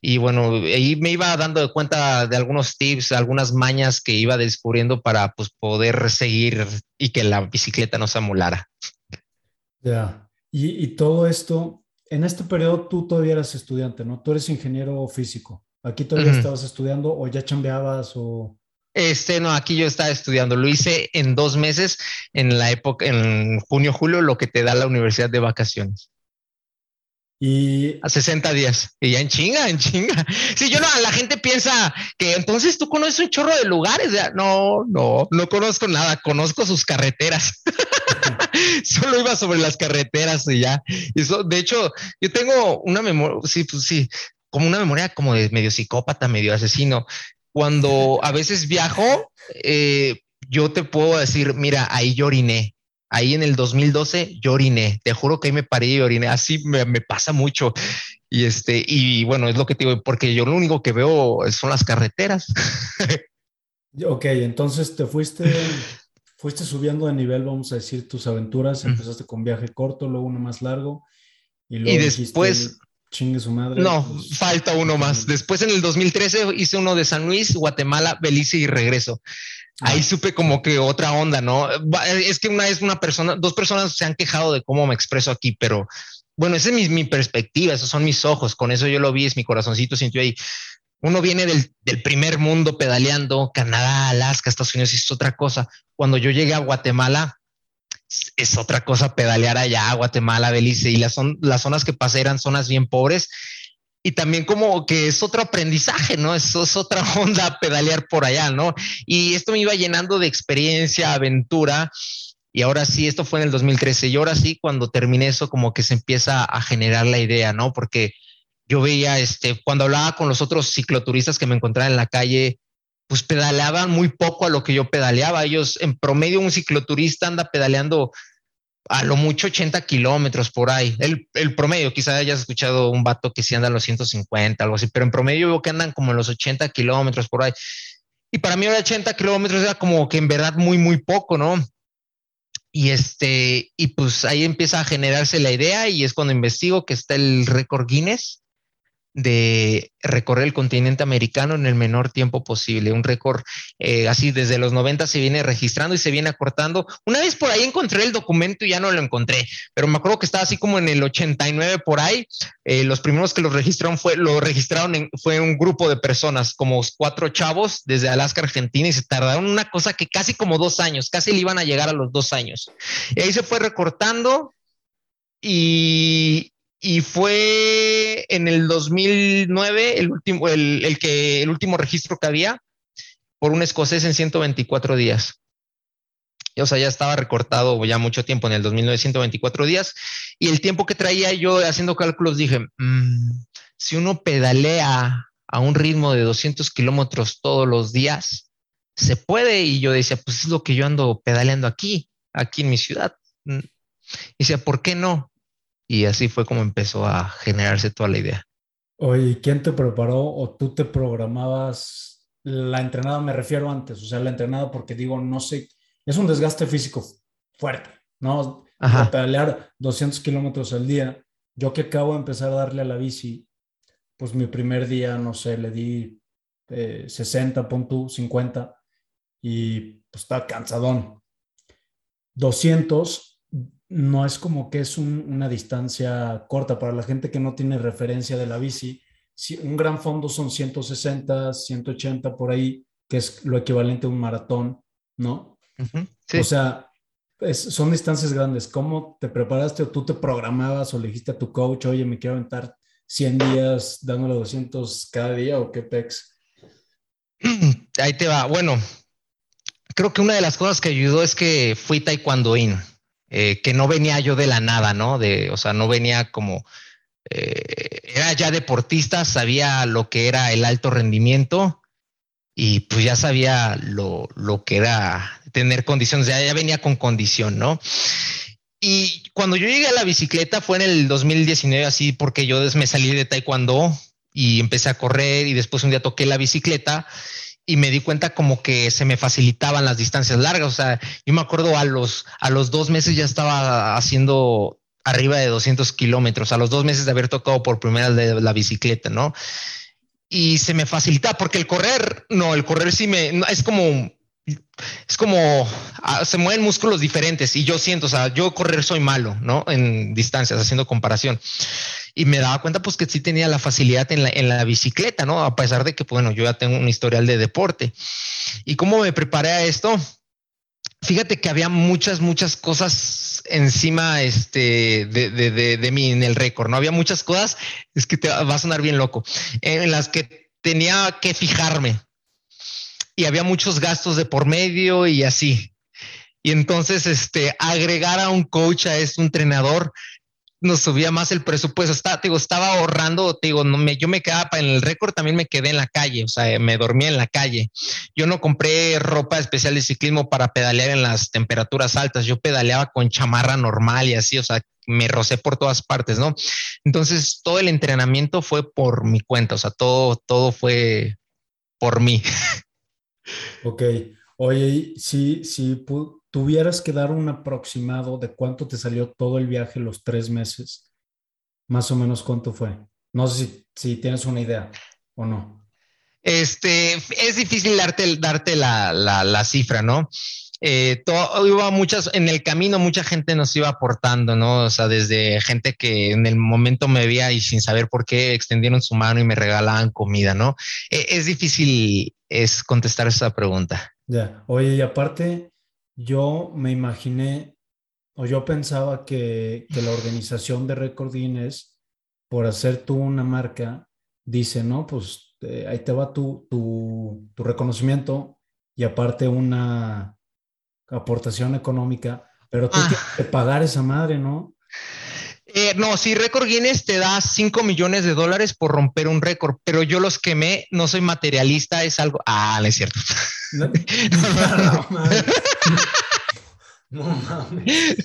[0.00, 4.36] Y bueno, ahí me iba dando de cuenta de algunos tips, algunas mañas que iba
[4.36, 6.66] descubriendo para pues poder seguir
[6.98, 8.68] y que la bicicleta no se amulara.
[9.80, 10.28] Ya.
[10.50, 11.81] Y, y todo esto,
[12.12, 14.20] en este periodo tú todavía eras estudiante, ¿no?
[14.20, 15.64] Tú eres ingeniero físico.
[15.82, 18.54] ¿Aquí todavía estabas estudiando o ya chambeabas o...?
[18.94, 20.54] Este, no, aquí yo estaba estudiando.
[20.54, 21.96] Lo hice en dos meses,
[22.34, 26.10] en la época, en junio, julio, lo que te da la universidad de vacaciones.
[27.40, 28.94] Y a 60 días.
[29.00, 30.26] Y ya en chinga, en chinga.
[30.54, 34.12] Sí, yo no, la gente piensa que entonces tú conoces un chorro de lugares.
[34.34, 36.18] No, no, no conozco nada.
[36.18, 37.62] Conozco sus carreteras.
[38.84, 40.82] Solo iba sobre las carreteras y ya.
[41.14, 44.08] De hecho, yo tengo una memoria, sí, pues sí,
[44.50, 47.06] como una memoria como de medio psicópata, medio asesino.
[47.52, 49.30] Cuando a veces viajo,
[49.62, 52.74] eh, yo te puedo decir, mira, ahí yo oriné
[53.12, 56.64] ahí en el 2012 yo oriné, te juro que ahí me paré y oriné, así
[56.64, 57.74] me, pasa mucho.
[58.30, 61.40] Y este, y bueno, es lo que te digo, porque yo lo único que veo
[61.50, 62.46] son las carreteras.
[64.04, 65.44] ok, entonces te fuiste,
[66.42, 70.40] fuiste subiendo de nivel, vamos a decir, tus aventuras, empezaste con viaje corto, luego uno
[70.40, 71.04] más largo.
[71.68, 72.78] Y, luego después...
[73.12, 73.80] Chingue su madre.
[73.80, 75.26] No, pues, falta uno más.
[75.26, 79.20] Después en el 2013 hice uno de San Luis, Guatemala, Belice y regreso
[79.80, 81.68] ahí supe como que otra onda, ¿no?
[82.04, 85.30] Es que una vez una persona, dos personas se han quejado de cómo me expreso
[85.30, 85.88] aquí, pero
[86.36, 89.36] bueno, esa es mi, perspectiva, esos son mis ojos, con eso yo lo vi, es
[89.36, 90.34] mi corazoncito sintió ahí.
[91.02, 95.68] Uno viene del, primer mundo pedaleando, Canadá, Alaska, Estados Unidos, es otra cosa.
[95.96, 97.38] Cuando yo llegué a Guatemala,
[98.36, 102.38] es otra cosa pedalear allá, Guatemala, Belice, y las, son, las zonas que pasé eran
[102.38, 103.28] zonas bien pobres
[104.02, 106.34] y también como que es otro aprendizaje, ¿no?
[106.34, 108.74] Es otra onda pedalear por allá, ¿no?
[109.06, 111.90] Y esto me iba llenando de experiencia, aventura.
[112.52, 114.08] Y ahora sí, esto fue en el 2013.
[114.08, 117.72] Y ahora sí, cuando terminé eso, como que se empieza a generar la idea, ¿no?
[117.72, 118.14] Porque
[118.68, 122.58] yo veía, este, cuando hablaba con los otros cicloturistas que me encontraba en la calle,
[123.06, 125.44] pues pedaleaban muy poco a lo que yo pedaleaba.
[125.44, 128.12] Ellos, en promedio, un cicloturista anda pedaleando
[128.88, 130.96] a lo mucho 80 kilómetros por ahí.
[130.98, 134.76] El, el, promedio, quizá hayas escuchado un vato que sí anda a los 150, algo
[134.76, 137.52] así, pero en promedio veo que andan como en los 80 kilómetros por ahí.
[138.32, 141.62] Y para mí 80 kilómetros era como que en verdad muy, muy poco, ¿no?
[142.74, 146.94] Y este, y pues ahí empieza a generarse la idea y es cuando investigo que
[146.94, 148.41] está el récord Guinness
[149.14, 152.92] de recorrer el continente americano en el menor tiempo posible.
[152.92, 153.42] Un récord
[153.78, 156.86] eh, así desde los 90 se viene registrando y se viene acortando.
[157.06, 160.18] Una vez por ahí encontré el documento y ya no lo encontré, pero me acuerdo
[160.18, 162.26] que estaba así como en el 89 por ahí.
[162.64, 166.80] Eh, los primeros que lo registraron fue, lo registraron fue un grupo de personas, como
[166.96, 171.10] cuatro chavos desde Alaska, Argentina, y se tardaron una cosa que casi como dos años,
[171.10, 172.70] casi le iban a llegar a los dos años.
[173.14, 174.52] Y ahí se fue recortando
[175.40, 178.01] y, y fue
[178.32, 182.62] en el 2009 el último, el, que, el último registro que había
[183.38, 185.40] por un escocés en 124 días.
[186.56, 189.94] O sea, ya estaba recortado ya mucho tiempo en el 2009, 124 días.
[190.38, 193.30] Y el tiempo que traía yo haciendo cálculos dije, mm,
[193.76, 198.50] si uno pedalea a un ritmo de 200 kilómetros todos los días,
[198.96, 199.62] se puede.
[199.62, 203.16] Y yo decía, pues es lo que yo ando pedaleando aquí, aquí en mi ciudad.
[203.44, 203.58] Mm.
[203.58, 205.31] Y decía, ¿por qué no?
[205.92, 208.46] Y así fue como empezó a generarse toda la idea.
[208.96, 213.20] Oye, ¿quién te preparó o tú te programabas la entrenada?
[213.20, 215.68] Me refiero antes, o sea, la entrenada porque digo, no sé,
[216.06, 217.04] es un desgaste físico
[217.58, 218.64] fuerte, ¿no?
[218.78, 219.10] Ajá.
[219.10, 221.22] pedalear 200 kilómetros al día.
[221.54, 223.46] Yo que acabo de empezar a darle a la bici,
[224.16, 226.18] pues mi primer día, no sé, le di
[226.68, 228.74] 60, pon 50
[229.42, 231.20] y pues está cansadón.
[232.32, 233.31] 200
[233.92, 238.38] no es como que es una distancia corta para la gente que no tiene referencia
[238.38, 239.02] de la bici.
[239.34, 244.18] Si un gran fondo son 160, 180 por ahí, que es lo equivalente a un
[244.18, 244.80] maratón,
[245.18, 245.58] ¿no?
[246.40, 246.90] O sea,
[247.52, 248.66] son distancias grandes.
[248.66, 252.18] ¿Cómo te preparaste o tú te programabas o le dijiste a tu coach, oye, me
[252.18, 252.74] quiero aventar
[253.08, 256.38] 100 días dándole 200 cada día o qué pex?
[257.98, 258.46] Ahí te va.
[258.46, 258.80] Bueno,
[259.94, 262.80] creo que una de las cosas que ayudó es que fui taekwondoín,
[263.34, 265.18] eh, que no venía yo de la nada, ¿no?
[265.18, 266.66] De, o sea, no venía como,
[267.30, 271.80] eh, era ya deportista, sabía lo que era el alto rendimiento
[272.54, 277.58] y pues ya sabía lo, lo que era tener condiciones, ya, ya venía con condición,
[277.58, 277.80] ¿no?
[278.80, 282.86] Y cuando yo llegué a la bicicleta fue en el 2019, así porque yo me
[282.86, 283.98] salí de taekwondo
[284.30, 287.06] y empecé a correr y después un día toqué la bicicleta
[287.66, 290.68] y me di cuenta como que se me facilitaban las distancias largas.
[290.68, 295.36] O sea, yo me acuerdo a los, a los dos meses ya estaba haciendo arriba
[295.36, 299.10] de 200 kilómetros, a los dos meses de haber tocado por primera vez la bicicleta,
[299.10, 299.34] ¿no?
[300.28, 304.10] Y se me facilita porque el correr, no, el correr sí me, es como
[305.08, 305.68] es como
[306.02, 309.64] ah, se mueven músculos diferentes y yo siento, o sea, yo correr soy malo, ¿no?
[309.68, 311.40] En distancias, haciendo comparación.
[312.14, 315.24] Y me daba cuenta pues que sí tenía la facilidad en la, en la bicicleta,
[315.24, 315.44] ¿no?
[315.44, 317.92] A pesar de que, bueno, yo ya tengo un historial de deporte.
[318.64, 319.98] ¿Y cómo me preparé a esto?
[321.02, 326.70] Fíjate que había muchas, muchas cosas encima este, de, de, de, mí en el récord,
[326.70, 326.76] ¿no?
[326.76, 327.56] Había muchas cosas,
[327.94, 329.24] es que te va a sonar bien loco,
[329.62, 331.98] en las que tenía que fijarme,
[333.16, 335.72] y había muchos gastos de por medio y así.
[336.42, 339.92] Y entonces, este, agregar a un coach, a este entrenador,
[340.62, 341.92] nos subía más el presupuesto.
[341.92, 345.46] Estaba, digo, estaba ahorrando, digo, no me, yo me quedaba en el récord, también me
[345.46, 347.70] quedé en la calle, o sea, me dormía en la calle.
[348.16, 352.86] Yo no compré ropa especial de ciclismo para pedalear en las temperaturas altas, yo pedaleaba
[352.86, 356.34] con chamarra normal y así, o sea, me rocé por todas partes, ¿no?
[356.84, 361.16] Entonces, todo el entrenamiento fue por mi cuenta, o sea, todo, todo fue
[361.78, 362.22] por mí.
[363.62, 363.82] Ok.
[364.36, 365.76] Oye, si, si
[366.32, 370.90] tuvieras que dar un aproximado de cuánto te salió todo el viaje los tres meses,
[371.68, 372.76] más o menos cuánto fue.
[373.12, 374.72] No sé si, si tienes una idea
[375.14, 375.64] o no.
[376.22, 380.08] Este, es difícil darte, darte la, la, la cifra, ¿no?
[380.64, 384.64] eh, todo, iba muchas, en el camino mucha gente nos iba aportando, ¿no?
[384.64, 388.32] O sea, desde gente que en el momento me veía y sin saber por qué
[388.32, 390.54] extendieron su mano y me regalaban comida, ¿no?
[390.88, 393.92] E, es difícil es contestar esa pregunta.
[394.06, 395.50] Ya, oye, y aparte,
[395.96, 397.56] yo me imaginé,
[398.14, 401.78] o yo pensaba que, que la organización de Record Guinness,
[402.28, 403.88] por hacer tú una marca,
[404.24, 408.38] dice, no, pues eh, ahí te va tu, tu, tu reconocimiento
[408.74, 410.16] y aparte una,
[410.92, 412.86] aportación económica, pero tú ah.
[412.88, 414.54] tienes que pagar esa madre, ¿no?
[415.54, 419.56] Eh, no, si Récord Guinness te da 5 millones de dólares por romper un récord,
[419.64, 422.20] pero yo los quemé, no soy materialista, es algo.
[422.24, 422.98] Ah, no es cierto.
[423.52, 425.24] No, no, mames.
[426.88, 427.96] No, mames.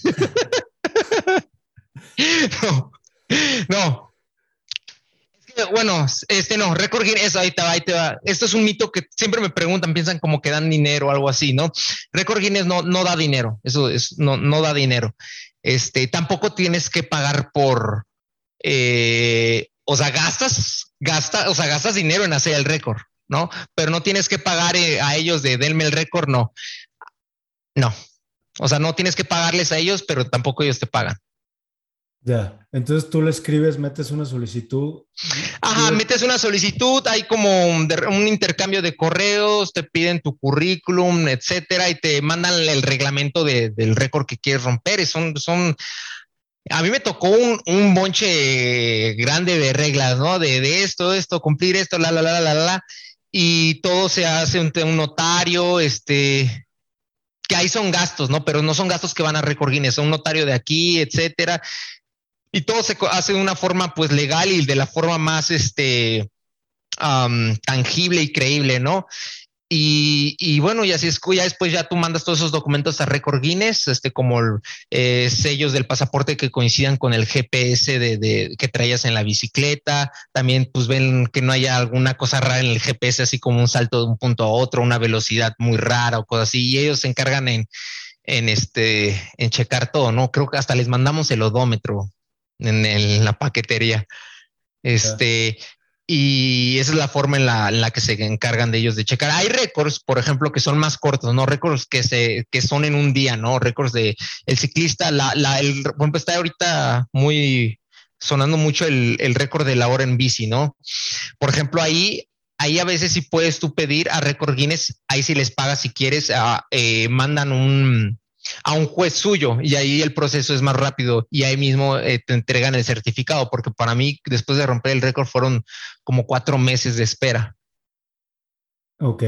[3.69, 4.07] no,
[5.57, 8.17] no, bueno, este no, Record Guinness, ahí te va, ahí te va.
[8.23, 11.29] Esto es un mito que siempre me preguntan, piensan como que dan dinero o algo
[11.29, 11.71] así, ¿no?
[12.12, 15.15] Record Guinness no, no da dinero, eso es, no, no da dinero.
[15.67, 18.06] Este, tampoco tienes que pagar por,
[18.63, 23.49] eh, o sea, gastas, gasta, o sea, gastas dinero en hacer el récord, ¿no?
[23.75, 26.53] Pero no tienes que pagar eh, a ellos de denme el récord, no.
[27.75, 27.93] No.
[28.60, 31.17] O sea, no tienes que pagarles a ellos, pero tampoco ellos te pagan.
[32.27, 35.03] Ya, entonces tú le escribes, metes una solicitud.
[35.61, 37.87] Ajá, metes una solicitud, hay como un,
[38.27, 44.25] intercambio de correos, te piden tu currículum, etcétera, y te mandan el reglamento del récord
[44.25, 45.07] que quieres romper.
[45.07, 45.73] Son, son,
[46.69, 50.37] a mí me tocó un, un bonche grande de reglas, ¿no?
[50.37, 52.83] De, de, esto, esto, cumplir esto, la, la, la, la, la,
[53.31, 56.67] y todo se hace ante un notario, este,
[57.47, 58.43] que ahí son gastos, ¿no?
[58.43, 61.61] Pero no son gastos que van a Record Guinness, son un notario de aquí, etcétera
[62.51, 66.29] y todo se hace de una forma pues legal y de la forma más este
[67.65, 69.05] tangible y creíble, ¿no?
[69.69, 73.41] Y, bueno, y así es, ya después ya tú mandas todos esos documentos a Record
[73.41, 74.39] Guinness, este, como
[74.89, 80.13] eh, sellos del pasaporte que coincidan con el GPS de, que traías en la bicicleta.
[80.31, 83.67] También, pues ven que no haya alguna cosa rara en el GPS, así como un
[83.67, 86.69] salto de un punto a otro, una velocidad muy rara o cosas así.
[86.69, 87.67] Y ellos se encargan en,
[88.23, 90.31] en este, en checar todo, ¿no?
[90.31, 92.10] Creo que hasta les mandamos el odómetro
[92.60, 94.06] en, la paquetería.
[94.84, 95.58] Este,
[96.06, 99.32] y esa es la forma en la, que se encargan de ellos de checar.
[99.32, 101.46] Hay récords, por ejemplo, que son más cortos, ¿no?
[101.46, 103.60] Récords que se, que son en un día, ¿no?
[103.60, 104.15] Récords de
[104.46, 107.80] el ciclista, la, la, el, ejemplo, está ahorita muy
[108.20, 110.78] sonando mucho el, el récord de la hora en bici, ¿no?
[111.39, 115.36] Por ejemplo, ahí, ahí a veces sí puedes tú pedir a Record Guinness, ahí si
[115.36, 118.20] les pagas si quieres, ah, eh, mandan un,
[118.63, 122.21] a un juez suyo y ahí el proceso es más rápido y ahí mismo eh,
[122.25, 125.63] te entregan el certificado, porque para mí después de romper el récord fueron
[126.03, 127.55] como cuatro meses de espera.
[128.99, 129.23] Ok,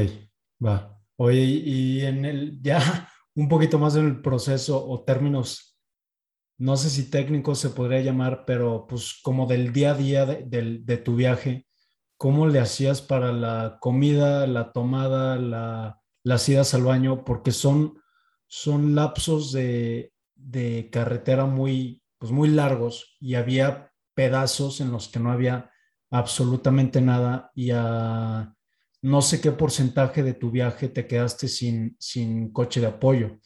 [0.64, 0.98] va.
[1.16, 5.78] Oye, y en el ya un poquito más en el proceso o términos,
[6.58, 10.96] no sé si técnicos se podría llamar, pero pues como del día a día de,
[10.98, 11.66] tu viaje,
[12.16, 17.24] ¿cómo le hacías para la comida, la tomada, la, las idas al baño?
[17.24, 17.99] Porque son
[18.50, 20.12] son lapsos de,
[20.90, 25.70] carretera muy, pues muy largos y había pedazos en los que no había
[26.10, 28.52] absolutamente nada y a
[29.02, 33.38] no sé qué porcentaje de tu viaje te quedaste sin, sin coche de apoyo.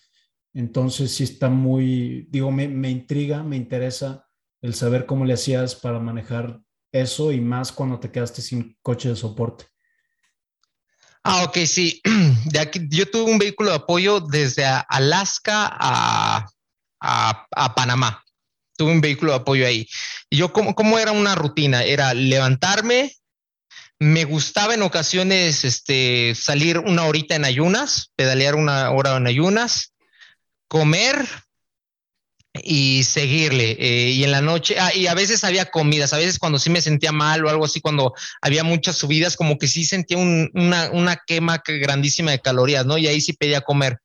[0.55, 4.27] Entonces sí está muy, digo, me, me intriga, me interesa
[4.63, 6.63] el saber cómo le hacías para manejar
[6.93, 9.67] eso y más cuando te quedaste sin coche de soporte.
[11.25, 12.03] Ah, ok, sí.
[12.45, 16.47] De aquí, yo tuve un vehículo de apoyo desde Alaska a,
[17.01, 18.23] a, Panamá.
[18.77, 19.89] Tuve un vehículo de apoyo ahí.
[20.29, 21.83] Y yo, ¿cómo, ¿cómo, era una rutina?
[21.83, 23.13] Era levantarme,
[23.99, 29.95] me gustaba en ocasiones este, salir una horita en ayunas, pedalear una hora en ayunas,
[30.69, 31.27] comer,
[32.63, 33.77] y seguirle.
[33.79, 36.71] Eh, y en la noche, ah, y a veces había comidas, a veces cuando sí
[36.71, 40.91] me sentía mal o algo así, cuando había muchas subidas, como que sí sentía una,
[40.93, 42.99] una quema grandísima de calorías, ¿no?
[42.99, 43.99] Y ahí sí pedía comer.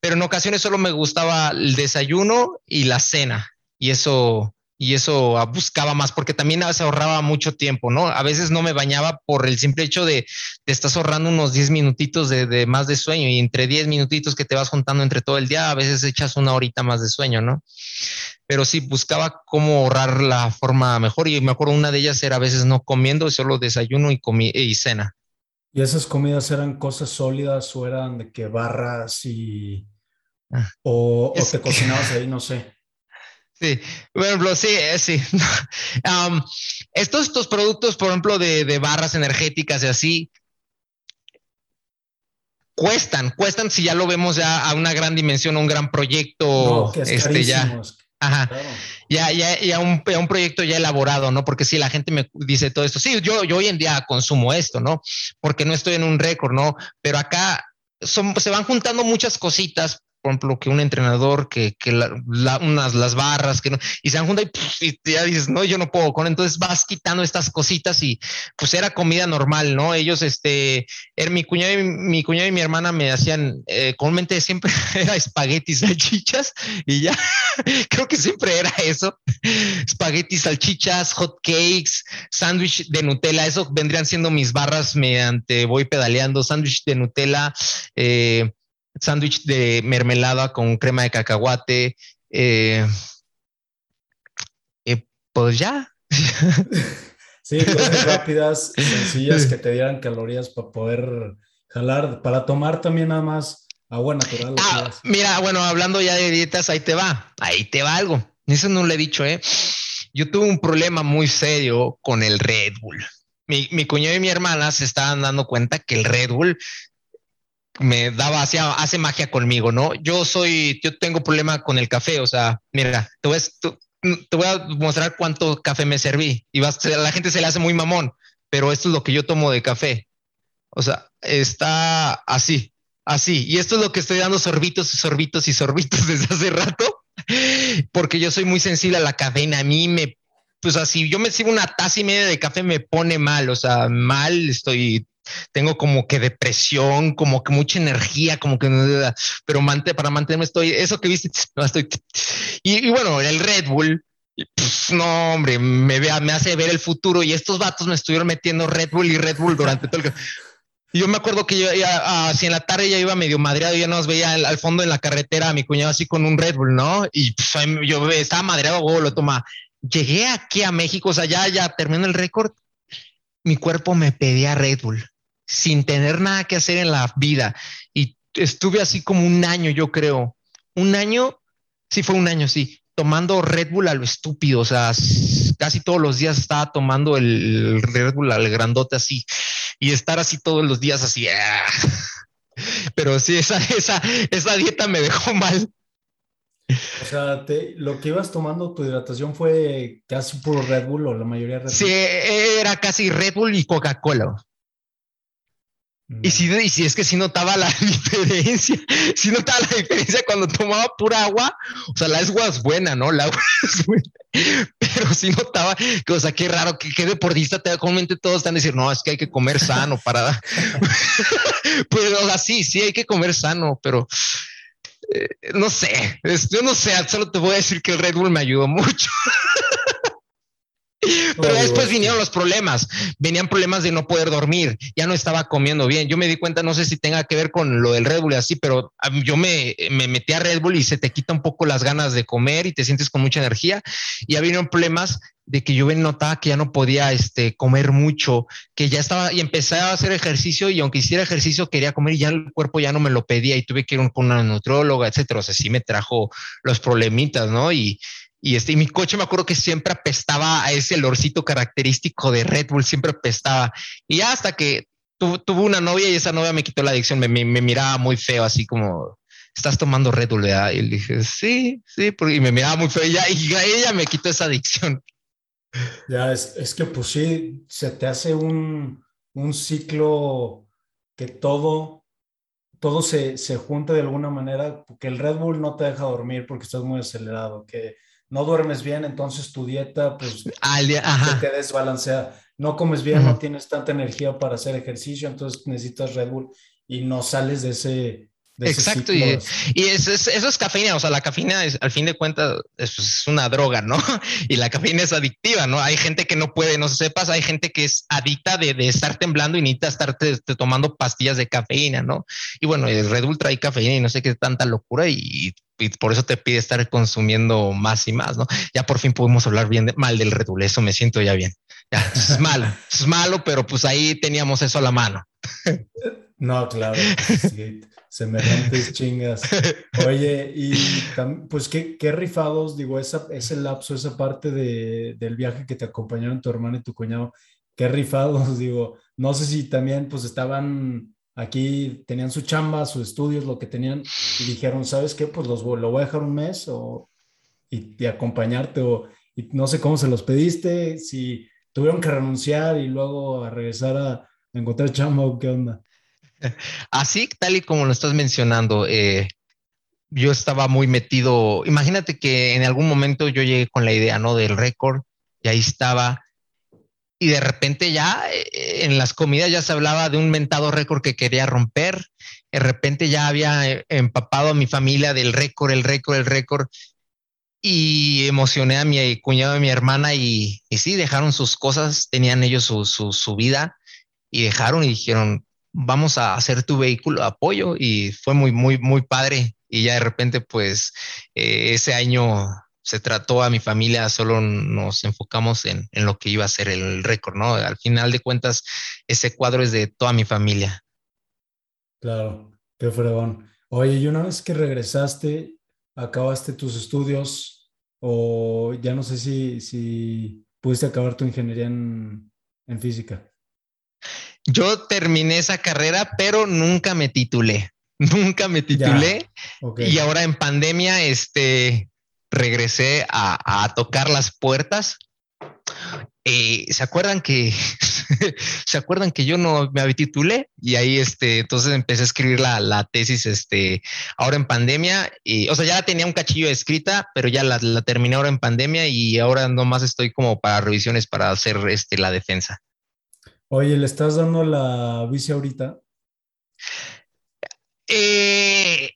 [0.00, 3.50] Pero en ocasiones solo me gustaba el desayuno y la cena.
[3.78, 8.08] Y eso, y eso buscaba más, porque también a veces ahorraba mucho tiempo, ¿no?
[8.08, 10.26] A veces no me bañaba por el simple hecho de,
[10.66, 14.34] de estás ahorrando unos 10 minutitos de, de, más de sueño y entre 10 minutitos
[14.34, 17.08] que te vas juntando entre todo el día, a veces echas una horita más de
[17.08, 17.62] sueño, ¿no?
[18.46, 22.36] Pero sí, buscaba cómo ahorrar la forma mejor y me acuerdo una de ellas era
[22.36, 25.16] a veces no comiendo, solo desayuno y, comi y cena.
[25.72, 29.86] ¿Y esas comidas eran cosas sólidas o eran de que barras y...
[30.52, 30.70] Ah.
[30.82, 32.75] o, o te cocinabas ahí, no sé?
[33.58, 33.80] Sí,
[34.12, 35.20] por ejemplo, sí, eh, sí.
[36.92, 40.30] estos, estos productos, por ejemplo, de, barras energéticas y así,
[42.74, 46.92] cuestan, cuestan si ya lo vemos ya a una gran dimensión, a un gran proyecto,
[46.94, 47.80] este ya.
[48.18, 48.50] Ajá.
[49.08, 51.44] Ya, ya, ya un, un, proyecto ya elaborado, ¿no?
[51.44, 54.52] Porque si la gente me dice todo esto, sí, yo, yo hoy en día consumo
[54.52, 55.00] esto, ¿no?
[55.40, 56.76] Porque no estoy en un récord, ¿no?
[57.02, 57.64] Pero acá
[58.00, 63.62] son, se van juntando muchas cositas por ejemplo, que un entrenador, que, las barras,
[64.02, 67.22] y se han juntado y, ya dices, no, yo no puedo con, entonces vas quitando
[67.22, 68.18] estas cositas y
[68.56, 69.94] pues era comida normal, ¿no?
[69.94, 74.40] Ellos, este, er, mi cuñado y mi cuñado y mi hermana me hacían, eh, comúnmente
[74.40, 76.52] siempre era espaguetis, salchichas
[76.86, 77.16] y ya,
[77.88, 79.16] creo que siempre era eso,
[79.86, 86.42] espaguetis, salchichas, hot cakes, sándwich de Nutella, eso vendrían siendo mis barras mediante voy pedaleando,
[86.42, 87.54] sándwich de Nutella,
[87.94, 88.50] eh,
[89.00, 91.96] sándwich de mermelada con crema de cacahuate.
[92.30, 92.86] Eh,
[94.84, 95.92] eh, pues ya.
[97.48, 101.36] Sí, cosas rápidas, sencillas que te dieran calorías para poder
[101.68, 104.56] jalar, para tomar también nada más agua natural.
[104.58, 108.20] Ah, mira, bueno, hablando ya de dietas, ahí te va, ahí te va algo.
[108.48, 109.40] Eso no le he dicho, ¿eh?
[110.12, 113.06] Yo tuve un problema muy serio con el Red Bull.
[113.46, 116.58] Mi, mi cuñado y mi hermana se estaban dando cuenta que el Red Bull
[117.78, 119.94] me daba, hacía, hace magia conmigo, ¿no?
[119.94, 123.38] Yo soy, yo tengo problema con el café, o sea, mira, te voy,
[124.00, 127.58] te voy a mostrar cuánto café me serví y vas, la gente se le hace
[127.58, 128.12] muy mamón,
[128.50, 130.08] pero esto es lo que yo tomo de café.
[130.70, 132.72] O sea, está así,
[133.04, 133.46] así.
[133.46, 137.02] Y esto es lo que estoy dando sorbitos y sorbitos y sorbitos desde hace rato,
[137.92, 139.60] porque yo soy muy sensible a la cadena.
[139.60, 140.18] A mí me,
[140.60, 143.56] pues así, yo me sirvo una taza y media de café, me pone mal, o
[143.56, 145.06] sea, mal, estoy
[145.52, 148.68] tengo como que depresión, como que mucha energía, como que,
[149.44, 149.60] pero
[149.96, 151.88] para mantenerme estoy, eso que viste, no estoy,
[152.62, 154.04] y, bueno, el Red Bull,
[154.90, 158.66] no, hombre, me, vea, me hace ver el futuro y estos vatos me estuvieron metiendo
[158.66, 160.12] Red Bull y Red Bull durante todo el...
[160.92, 163.74] Y yo me acuerdo que yo ya, así en la tarde ya iba medio madreado,
[163.74, 166.54] ya nos veía al, fondo en la carretera a mi cuñado así con un Red
[166.54, 167.06] Bull, ¿no?
[167.12, 169.44] Y pues, yo estaba madreado, lo toma.
[169.82, 172.52] Llegué aquí a México, o sea, ya, ya terminó el récord.
[173.44, 175.04] Mi cuerpo me pedía Red Bull
[175.46, 177.54] sin tener nada que hacer en la vida.
[177.94, 180.36] Y estuve así como un año, yo creo.
[180.74, 181.40] Un año,
[181.90, 184.60] sí fue un año, sí, tomando Red Bull a lo estúpido.
[184.60, 184.92] O sea,
[185.58, 189.24] casi todos los días estaba tomando el Red Bull al grandote así
[189.78, 191.28] y estar así todos los días así.
[191.28, 191.64] Ah.
[192.94, 195.68] Pero sí, esa, esa, esa dieta me dejó mal.
[196.68, 197.44] O sea,
[197.76, 201.66] lo que ibas tomando, tu hidratación fue casi puro Red Bull o la mayoría Red
[201.66, 201.74] Bull.
[201.74, 204.34] Sí, era casi Red Bull y Coca-Cola.
[206.22, 208.76] Y si, y si es que si notaba la diferencia,
[209.16, 211.56] si notaba la diferencia cuando tomaba pura agua,
[211.88, 213.10] o sea, la agua es buena, ¿no?
[213.10, 214.04] La agua es buena,
[214.78, 218.54] pero sí notaba que, o sea, qué raro, que qué deportista te comúnmente todos están
[218.54, 220.40] diciendo, no, es que hay que comer sano para,
[221.90, 224.06] pues, o sea, sí, sí hay que comer sano, pero
[225.12, 228.30] eh, no sé, yo no sé, solo te voy a decir que el Red Bull
[228.30, 229.10] me ayudó mucho.
[231.40, 232.88] Pero después vinieron los problemas,
[233.18, 236.08] venían problemas de no poder dormir, ya no estaba comiendo bien.
[236.08, 238.32] Yo me di cuenta, no sé si tenga que ver con lo del Red Bull
[238.32, 238.92] y así, pero
[239.24, 242.12] yo me, me metí a Red Bull y se te quita un poco las ganas
[242.12, 243.82] de comer y te sientes con mucha energía.
[244.26, 248.46] Y ya vinieron problemas de que yo notaba que ya no podía este, comer mucho,
[248.74, 252.18] que ya estaba y empecé a hacer ejercicio y aunque hiciera ejercicio quería comer y
[252.18, 255.06] ya el cuerpo ya no me lo pedía y tuve que ir con una nutróloga,
[255.06, 255.40] etcétera.
[255.40, 256.30] O sea, sí me trajo
[256.64, 257.70] los problemitas, ¿no?
[257.72, 258.00] Y,
[258.40, 262.68] y este, mi coche me acuerdo que siempre apestaba a ese olorcito característico de Red
[262.68, 263.72] Bull, siempre apestaba.
[264.06, 264.86] Y hasta que
[265.18, 268.66] tuve una novia y esa novia me quitó la adicción, me, miraba muy feo, así
[268.66, 269.18] como,
[269.54, 270.46] estás tomando Red Bull.
[270.46, 274.06] Y le dije, sí, sí, y me miraba muy feo y, ya, y ella me
[274.06, 275.02] quitó esa adicción.
[276.08, 280.66] Ya, es, es, que pues sí, se te hace un, un ciclo
[281.16, 282.04] que todo,
[282.78, 286.46] todo se, se junta de alguna manera, porque el Red Bull no te deja dormir
[286.46, 287.96] porque estás muy acelerado, que
[288.28, 290.44] no duermes bien, entonces tu dieta pues
[291.40, 292.40] te desbalancea.
[292.58, 296.48] No comes bien, no tienes tanta energía para hacer ejercicio, entonces necesitas Red Bull
[296.88, 298.30] y no sales de ese...
[298.58, 303.26] Exacto, y, eso, es, cafeína, o sea, la cafeína es, al fin de cuentas es,
[303.26, 303.98] una droga, ¿no?
[304.48, 305.78] Y la cafeína es adictiva, ¿no?
[305.78, 309.58] Hay gente que no puede, no sepas, hay gente que es adicta de, estar temblando
[309.58, 310.16] y necesita estar
[310.56, 312.24] tomando pastillas de cafeína, ¿no?
[312.58, 315.88] Y bueno, el Red Bull trae cafeína y no sé qué tanta locura y y
[315.90, 318.46] por eso te pide estar consumiendo más y más, ¿no?
[318.74, 321.52] Ya por fin pudimos hablar bien mal del Red eso me siento ya bien.
[321.90, 325.24] Ya, es malo, es malo, pero pues ahí teníamos eso a la mano.
[326.38, 329.42] No, claro, sí, semejantes chingas.
[330.06, 330.74] Oye, y
[331.48, 335.86] pues qué, qué rifados, digo, esa, ese lapso, esa parte de, del viaje que te
[335.86, 337.32] acompañaron tu hermano y tu cuñado,
[337.74, 343.44] qué rifados, digo, no sé si también pues estaban aquí tenían su chamba, sus estudios,
[343.44, 344.02] lo que tenían,
[344.40, 345.26] y dijeron, ¿sabes qué?
[345.26, 347.08] Pues los, lo voy a dejar un mes o,
[347.70, 349.08] y, acompañarte, o
[349.52, 354.28] no sé cómo se los pediste, si tuvieron que renunciar y luego a regresar a,
[354.54, 355.82] encontrar chamba o qué onda.
[356.90, 359.28] Así, tal y como lo estás mencionando, eh,
[360.08, 364.34] yo estaba muy metido, imagínate que en algún momento yo llegué con la idea, ¿no?
[364.34, 365.02] Del récord,
[365.42, 366.24] y ahí estaba,
[367.18, 371.02] y de repente ya eh, en las comidas ya se hablaba de un mentado récord
[371.02, 372.08] que quería romper.
[372.52, 376.68] De repente ya había eh, empapado a mi familia del récord, el récord, el récord.
[377.62, 382.08] Y emocioné a mi cuñado y a mi hermana y, y sí, dejaron sus cosas,
[382.10, 383.76] tenían ellos su, su, vida
[384.30, 388.78] y dejaron y dijeron, vamos a hacer tu vehículo de apoyo y fue muy, muy,
[388.78, 389.56] muy padre.
[389.68, 390.92] Y ya de repente, pues,
[391.34, 392.46] eh, ese año
[392.86, 397.02] se trató a mi familia, solo nos enfocamos en, lo que iba a ser el
[397.02, 397.54] récord, ¿no?
[397.54, 398.62] Al final de cuentas,
[399.08, 400.84] ese cuadro es de toda mi familia.
[402.00, 403.50] Claro, qué fregón.
[403.70, 405.56] Oye, y una vez que regresaste,
[405.96, 412.30] acabaste tus estudios o ya no sé si, si pudiste acabar tu ingeniería en,
[412.78, 413.32] física.
[414.44, 417.70] Yo terminé esa carrera, pero nunca me titulé.
[417.98, 419.30] Nunca me titulé.
[419.78, 421.88] Y ahora en pandemia, este,
[422.30, 424.98] regresé a, tocar las puertas.
[426.24, 427.52] Eh, ¿Se acuerdan que
[428.66, 432.88] se acuerdan que yo no me titulé y ahí este entonces empecé a escribir la,
[432.90, 433.82] tesis este
[434.16, 438.16] ahora en pandemia y o sea ya tenía un cachillo escrita pero ya la, terminé
[438.16, 442.58] ahora en pandemia y ahora nomás estoy como para revisiones para hacer este la defensa.
[443.48, 445.78] Oye, ¿le estás dando la bici ahorita?
[447.88, 448.90] Eh,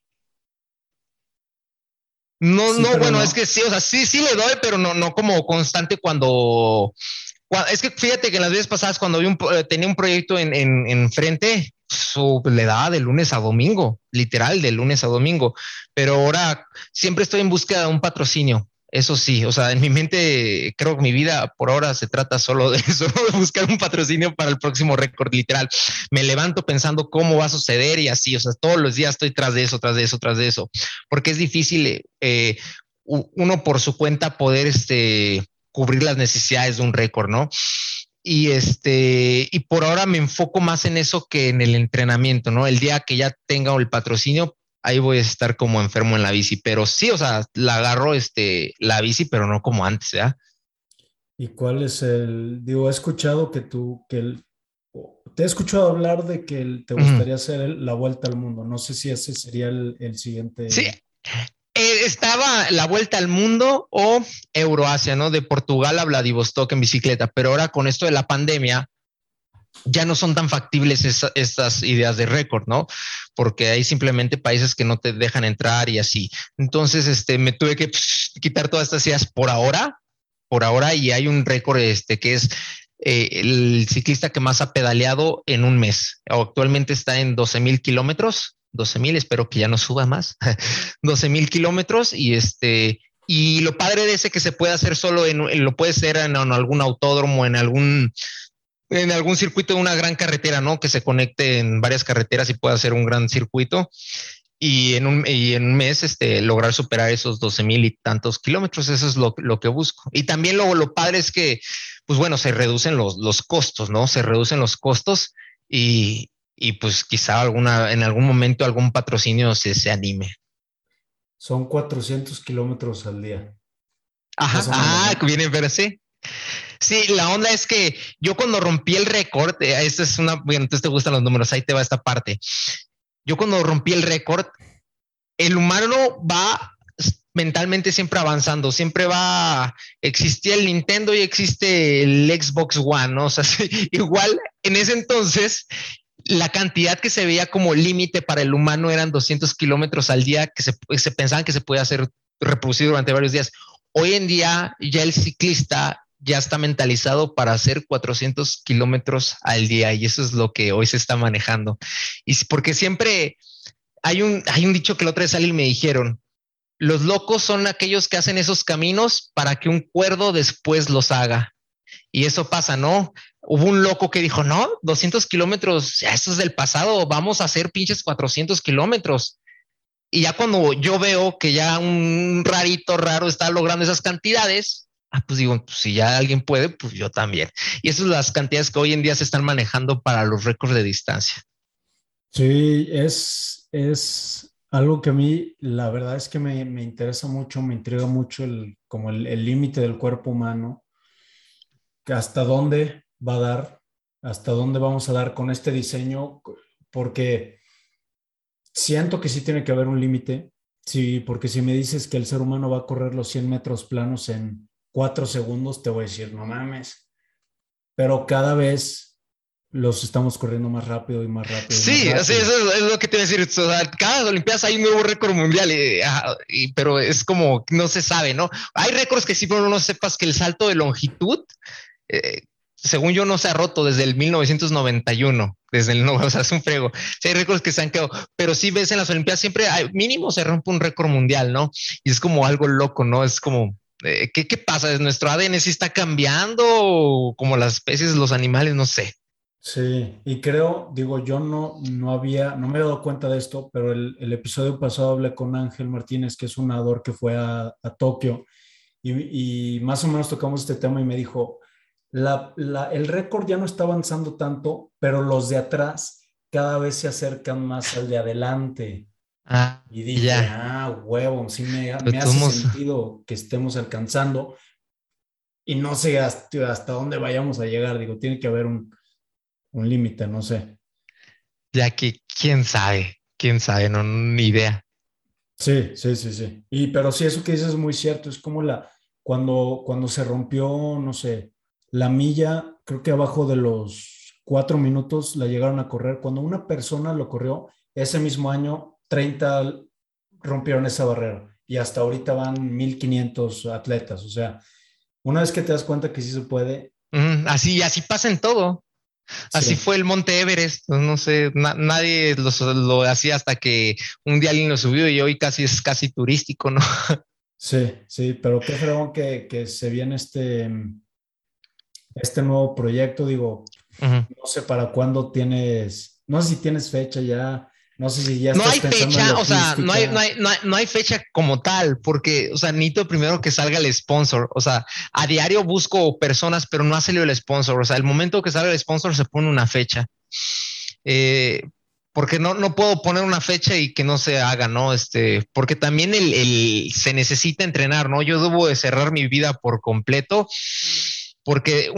[2.41, 5.13] no, no, bueno, es que sí, o sea, sí, sí le doy, pero no, no
[5.13, 6.95] como constante cuando,
[7.71, 11.13] es que fíjate que en las veces pasadas cuando eh, tenía un proyecto en, en,
[11.13, 11.75] frente,
[12.45, 15.55] le daba de lunes a domingo, literal, de lunes a domingo,
[15.93, 18.69] pero ahora siempre estoy en búsqueda de un patrocinio.
[18.93, 22.39] Eso sí, o sea, en mi mente creo que mi vida por ahora se trata
[22.39, 25.69] solo de eso, de buscar un patrocinio para el próximo récord, literal.
[26.11, 29.31] Me levanto pensando cómo va a suceder y así, o sea, todos los días estoy
[29.33, 30.71] tras de eso, tras de eso, tras de eso,
[31.09, 32.59] porque es difícil eh,
[33.05, 37.49] uno por su cuenta poder este, cubrir las necesidades de un récord, ¿no?
[38.23, 42.67] Y este, y por ahora me enfoco más en eso que en el entrenamiento, ¿no?
[42.67, 46.31] El día que ya tenga el patrocinio, ahí voy a estar como enfermo en la
[46.31, 50.37] bici, pero sí, o sea, la agarro este, la bici, pero no como antes, ¿ya?
[51.39, 54.37] ¿Y cuál es el, digo, he escuchado que tú, que
[55.35, 58.65] Te he escuchado hablar de que te gustaría hacer la vuelta al mundo.
[58.65, 60.71] No sé si ese sería el, el siguiente.
[60.71, 60.87] Sí,
[61.75, 64.23] eh, estaba la vuelta al mundo o
[64.53, 65.31] Euroasia, ¿no?
[65.31, 68.91] De Portugal a Vladivostok en bicicleta, pero ahora con esto de la pandemia
[69.85, 71.05] ya no son tan factibles
[71.35, 72.87] estas ideas de récord, ¿no?
[73.35, 76.31] Porque hay simplemente países que no te dejan entrar y así.
[76.59, 77.91] Entonces, este, me tuve que
[78.41, 79.99] quitar todas estas ideas por ahora,
[80.49, 82.51] por ahora, y hay un récord este que es
[82.99, 86.23] eh, el ciclista que más ha pedaleado en un mes.
[86.29, 90.37] Actualmente está en 12 mil kilómetros 12 mil, espero que ya no suba más,
[91.03, 95.27] 12 mil kilómetros y este, y lo padre de ese que se puede hacer solo
[95.27, 98.13] en, lo puede ser en, algún autódromo, en algún,
[98.91, 100.81] en algún circuito de una gran carretera, ¿no?
[100.81, 103.89] Que se conecte en varias carreteras y pueda hacer un gran circuito.
[104.59, 108.39] Y en un, y en un mes este, lograr superar esos 12 mil y tantos
[108.39, 110.11] kilómetros, eso es lo, lo que busco.
[110.13, 111.61] Y también lo, lo padre es que,
[112.05, 114.07] pues bueno, se reducen los, los costos, ¿no?
[114.07, 115.33] Se reducen los costos
[115.67, 120.35] y, y pues quizá alguna, en algún momento algún patrocinio se, se anime.
[121.39, 123.55] Son 400 kilómetros al día.
[124.37, 125.99] Ajá, ah, viene, pero sí.
[126.81, 130.65] Sí, la onda es que yo cuando rompí el récord, eh, esta es una, bueno,
[130.65, 132.41] entonces te gustan los números, ahí te va esta parte.
[133.27, 134.47] Yo cuando rompí el récord,
[135.37, 136.77] el humano va
[137.35, 143.27] mentalmente siempre avanzando, siempre va, existía el Nintendo y existe el Xbox One, ¿no?
[143.27, 143.45] O sea,
[143.93, 145.67] igual en ese entonces
[146.25, 150.47] la cantidad que se veía como límite para el humano eran 200 kilómetros al día
[150.49, 152.09] que se, se pensaban que se podía hacer
[152.41, 153.53] reproducido durante varios días.
[153.93, 159.93] Hoy en día ya el ciclista ya está mentalizado para hacer 400 kilómetros al día
[159.95, 161.79] y eso es lo que hoy se está manejando.
[162.25, 163.37] Y porque siempre
[164.03, 166.21] hay un, hay un dicho que la otra vez me dijeron,
[166.79, 171.55] los locos son aquellos que hacen esos caminos para que un cuerdo después los haga.
[172.13, 173.13] Y eso pasa, ¿no?
[173.43, 177.71] Hubo un loco que dijo, no, 200 kilómetros, eso es del pasado, vamos a hacer
[177.71, 179.41] pinches 400 kilómetros.
[180.11, 185.25] Y ya cuando yo veo que ya un rarito raro está logrando esas cantidades, ah,
[185.27, 187.49] pues digo, pues si ya alguien puede, pues yo también.
[187.83, 190.75] Y esas son las cantidades que hoy en día se están manejando para los récords
[190.75, 191.43] de distancia.
[192.33, 197.61] Sí, es, es algo que a mí, la verdad es que me, me interesa mucho,
[197.61, 200.85] me intriga mucho el, como el límite del cuerpo humano
[202.13, 203.81] hasta dónde va a dar,
[204.23, 206.43] hasta dónde vamos a dar con este diseño,
[206.91, 207.61] porque
[208.73, 210.53] siento que sí tiene que haber un límite,
[210.85, 213.85] sí, porque si me dices que el ser humano va a correr los 100 metros
[213.85, 217.09] planos en cuatro segundos, te voy a decir, no mames,
[217.95, 219.19] pero cada vez
[219.73, 221.81] los estamos corriendo más rápido y más rápido.
[221.81, 223.49] sí, eso es, lo que te voy a decir.
[223.99, 225.71] cada Olimpiadas hay un nuevo récord mundial,
[226.75, 228.51] pero es como no se sabe, ¿no?
[228.75, 231.45] Hay récords que sí, pero no sepas que el salto de longitud
[232.09, 232.43] eh,
[232.83, 236.53] según yo, no se ha roto desde el 1991, desde el no, o sea, es
[236.53, 236.91] un frego.
[237.25, 240.31] hay récords que se han quedado, pero sí ves en las Olimpiadas siempre hay, mínimo
[240.31, 241.71] se rompe un récord mundial, ¿no?
[242.05, 243.25] Y es como algo loco, ¿no?
[243.25, 244.97] Es como, eh, ¿qué, ¿qué, pasa?
[244.99, 248.75] ¿Nuestro ADN sí está cambiando como las especies, los animales?
[248.75, 249.15] No sé.
[249.63, 253.69] Sí, y creo, digo, yo no, no había, no me he dado cuenta de esto,
[253.71, 257.75] pero el, episodio pasado hablé con Ángel Martínez, que es un nadador que fue a,
[257.99, 258.47] Tokio,
[259.03, 261.59] y, y más o menos tocamos este tema y me dijo,
[262.13, 267.65] el récord ya no está avanzando tanto, pero los de atrás cada vez se acercan
[267.65, 269.10] más al de adelante.
[269.45, 274.57] Ah, y dije, ah, huevo, sí me, hace sentido que estemos alcanzando.
[275.65, 277.99] Y no sé hasta, hasta, dónde vayamos a llegar.
[277.99, 278.95] Digo, tiene que haber un,
[279.73, 280.79] un límite, no sé.
[281.73, 284.85] Ya que, quién sabe, quién sabe, no, ni idea.
[285.57, 286.65] Sí, sí, sí, sí.
[286.71, 288.31] Y pero sí, eso que dices es muy cierto.
[288.31, 288.91] Es como la,
[289.23, 291.53] cuando, cuando se rompió, no sé,
[291.91, 296.21] la milla, creo que abajo de los cuatro minutos la llegaron a correr.
[296.21, 299.75] Cuando una persona lo corrió, ese mismo año, 30
[300.43, 304.23] rompieron esa barrera y hasta ahorita van 1500 atletas.
[304.23, 304.61] O sea,
[305.23, 306.93] una vez que te das cuenta que sí se puede.
[307.47, 308.85] así, así pasa en todo.
[309.53, 314.69] Así fue el Monte Everest, no sé, nadie lo hacía hasta que un día alguien
[314.69, 316.81] lo subió y hoy casi es casi turístico, ¿no?
[317.63, 320.67] Sí, sí, pero qué fregón que, que se viene este,
[322.15, 323.67] este nuevo proyecto, digo,
[324.01, 327.70] no sé para cuándo tienes, no sé si tienes fecha ya,
[328.01, 330.09] no sé si ya no hay fecha, o sea, no hay,
[330.63, 334.49] no hay, fecha como tal, porque, o sea, necesito primero que salga el sponsor.
[334.55, 337.79] O sea, a diario busco personas, pero no ha salido el sponsor.
[337.79, 340.07] O sea, el momento que sale el sponsor se pone una fecha.
[341.05, 341.61] Eh,
[342.15, 344.95] porque no, no puedo poner una fecha y que no se haga, ¿no?
[344.95, 348.23] Este, porque también el, se necesita entrenar, ¿no?
[348.23, 350.49] Yo debo de cerrar mi vida por completo
[351.45, 351.91] porque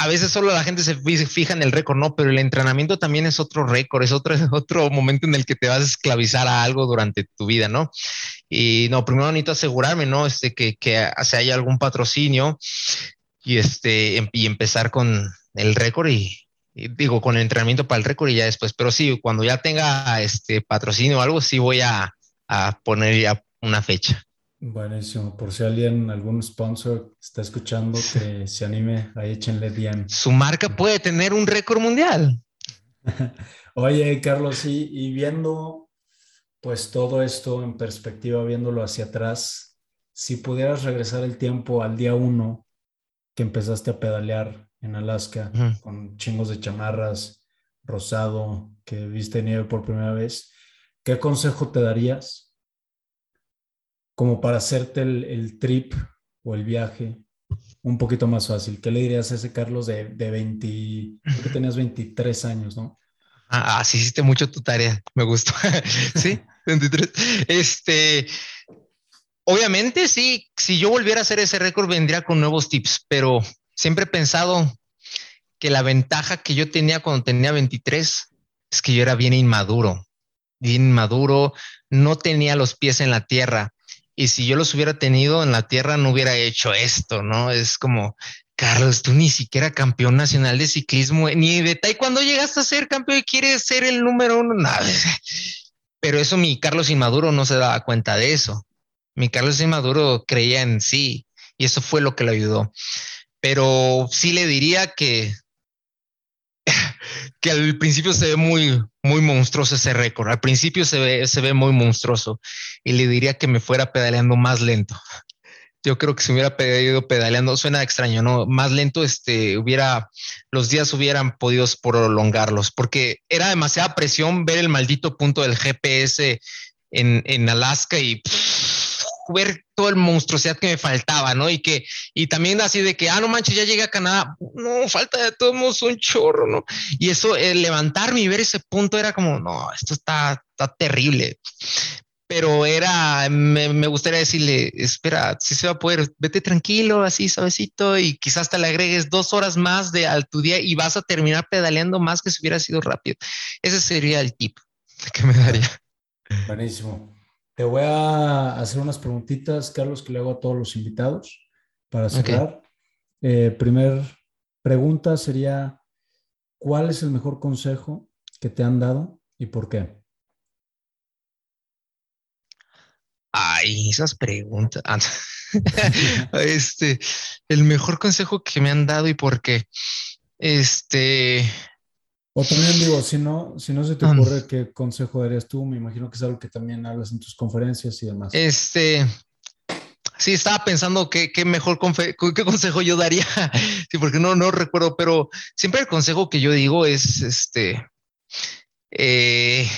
[0.00, 0.96] a veces solo la gente se
[1.26, 4.88] fija en el récord, no, pero el entrenamiento también es otro récord, es otro, otro
[4.88, 7.90] momento en el que te vas a esclavizar a algo durante tu vida, ¿no?
[8.48, 10.26] Y no, primero necesito asegurarme, ¿no?
[10.26, 12.58] Este, que, que se haya algún patrocinio
[13.44, 16.34] y este, em, y empezar con el récord y,
[16.72, 20.22] digo, con el entrenamiento para el récord y ya después, pero sí, cuando ya tenga
[20.22, 22.14] este patrocinio o algo, sí voy a,
[22.48, 24.24] a poner ya una fecha.
[24.62, 25.34] Buenísimo.
[25.38, 30.06] Por si alguien, algún sponsor está escuchando, que se anime, ahí échenle DM.
[30.06, 32.42] Su marca puede tener un récord mundial.
[33.74, 35.88] Oye, Carlos, y, viendo
[36.60, 39.78] pues todo esto en perspectiva, viéndolo hacia atrás,
[40.12, 42.66] si pudieras regresar el tiempo al día uno
[43.34, 45.50] que empezaste a pedalear en Alaska
[45.80, 47.42] con chingos de chamarras,
[47.82, 50.52] rosado, que viste nieve por primera vez,
[51.02, 52.49] ¿qué consejo te darías
[54.20, 55.94] como para hacerte el, trip
[56.42, 57.16] o el viaje
[57.80, 58.78] un poquito más fácil?
[58.78, 60.66] ¿Qué le dirías a ese Carlos de, de 20,
[61.22, 62.98] creo que tenías 23 años, ¿no?
[63.48, 65.54] Ah, ah, sí hiciste mucho tu tarea, me gustó.
[66.16, 67.10] sí, 23.
[67.48, 68.26] Este,
[69.44, 73.40] obviamente sí, si yo volviera a hacer ese récord vendría con nuevos tips, pero
[73.74, 74.70] siempre he pensado
[75.58, 78.28] que la ventaja que yo tenía cuando tenía 23
[78.70, 80.06] es que yo era bien inmaduro,
[80.58, 81.54] bien inmaduro,
[81.88, 83.72] no tenía los pies en la tierra.
[84.16, 87.50] Y si yo los hubiera tenido en la tierra, no hubiera hecho esto, ¿no?
[87.50, 88.16] Es como,
[88.56, 93.18] Carlos, tú ni siquiera campeón nacional de ciclismo, ni de cuando llegaste a ser campeón
[93.18, 94.86] y quieres ser el número uno, nada.
[96.00, 98.66] Pero eso mi Carlos Inmaduro no se daba cuenta de eso.
[99.14, 102.72] Mi Carlos Inmaduro creía en sí y eso fue lo que le ayudó.
[103.40, 105.34] Pero sí le diría que
[107.40, 110.28] que al principio se ve muy, muy monstruoso ese récord.
[110.28, 112.40] Al principio se ve, se ve muy monstruoso
[112.84, 114.96] y le diría que me fuera pedaleando más lento.
[115.82, 118.44] Yo creo que si hubiera ido pedaleando, suena extraño, ¿no?
[118.46, 120.10] Más lento, este, hubiera,
[120.50, 126.38] los días hubieran podido prolongarlos, porque era demasiada presión ver el maldito punto del GPS
[126.90, 128.20] en, en Alaska y
[129.32, 131.48] ver todo el monstruosidad que me faltaba, ¿no?
[131.48, 134.88] Y que, y también así de que, ah, no manches, ya llegué a Canadá, no,
[134.88, 136.64] falta de todos modos un chorro, ¿no?
[136.98, 141.38] Y eso, el levantarme y ver ese punto era como, no, esto está, está terrible.
[142.26, 147.98] Pero era, me, gustaría decirle, espera, si se va a poder, vete tranquilo, así suavecito,
[147.98, 151.02] y quizás te le agregues dos horas más de al tu día y vas a
[151.02, 153.16] terminar pedaleando más que si hubiera sido rápido.
[153.62, 154.58] Ese sería el tip
[155.12, 155.68] que me daría.
[156.46, 157.09] Buenísimo.
[157.60, 161.46] Te voy a hacer unas preguntitas, Carlos, que le hago a todos los invitados
[161.90, 162.62] para cerrar.
[163.20, 164.00] Eh, primer
[164.62, 165.78] pregunta sería,
[166.58, 168.08] ¿cuál es el mejor consejo
[168.40, 169.94] que te han dado y por qué?
[173.30, 174.82] Ay, esas preguntas.
[174.86, 174.98] Ah,
[176.40, 176.98] este,
[177.46, 179.64] el mejor consejo que me han dado y por qué.
[180.38, 181.44] Este,
[182.40, 185.66] o también digo, si no, si no se te ocurre, ¿qué consejo darías tú?
[185.66, 188.32] Me imagino que es algo que también hablas en tus conferencias y demás.
[188.32, 189.06] Este,
[190.16, 193.26] sí, estaba pensando qué, qué mejor qué consejo yo daría.
[193.90, 197.86] sí, porque no, no recuerdo, pero siempre el consejo que yo digo es, este,
[198.90, 199.68] eh,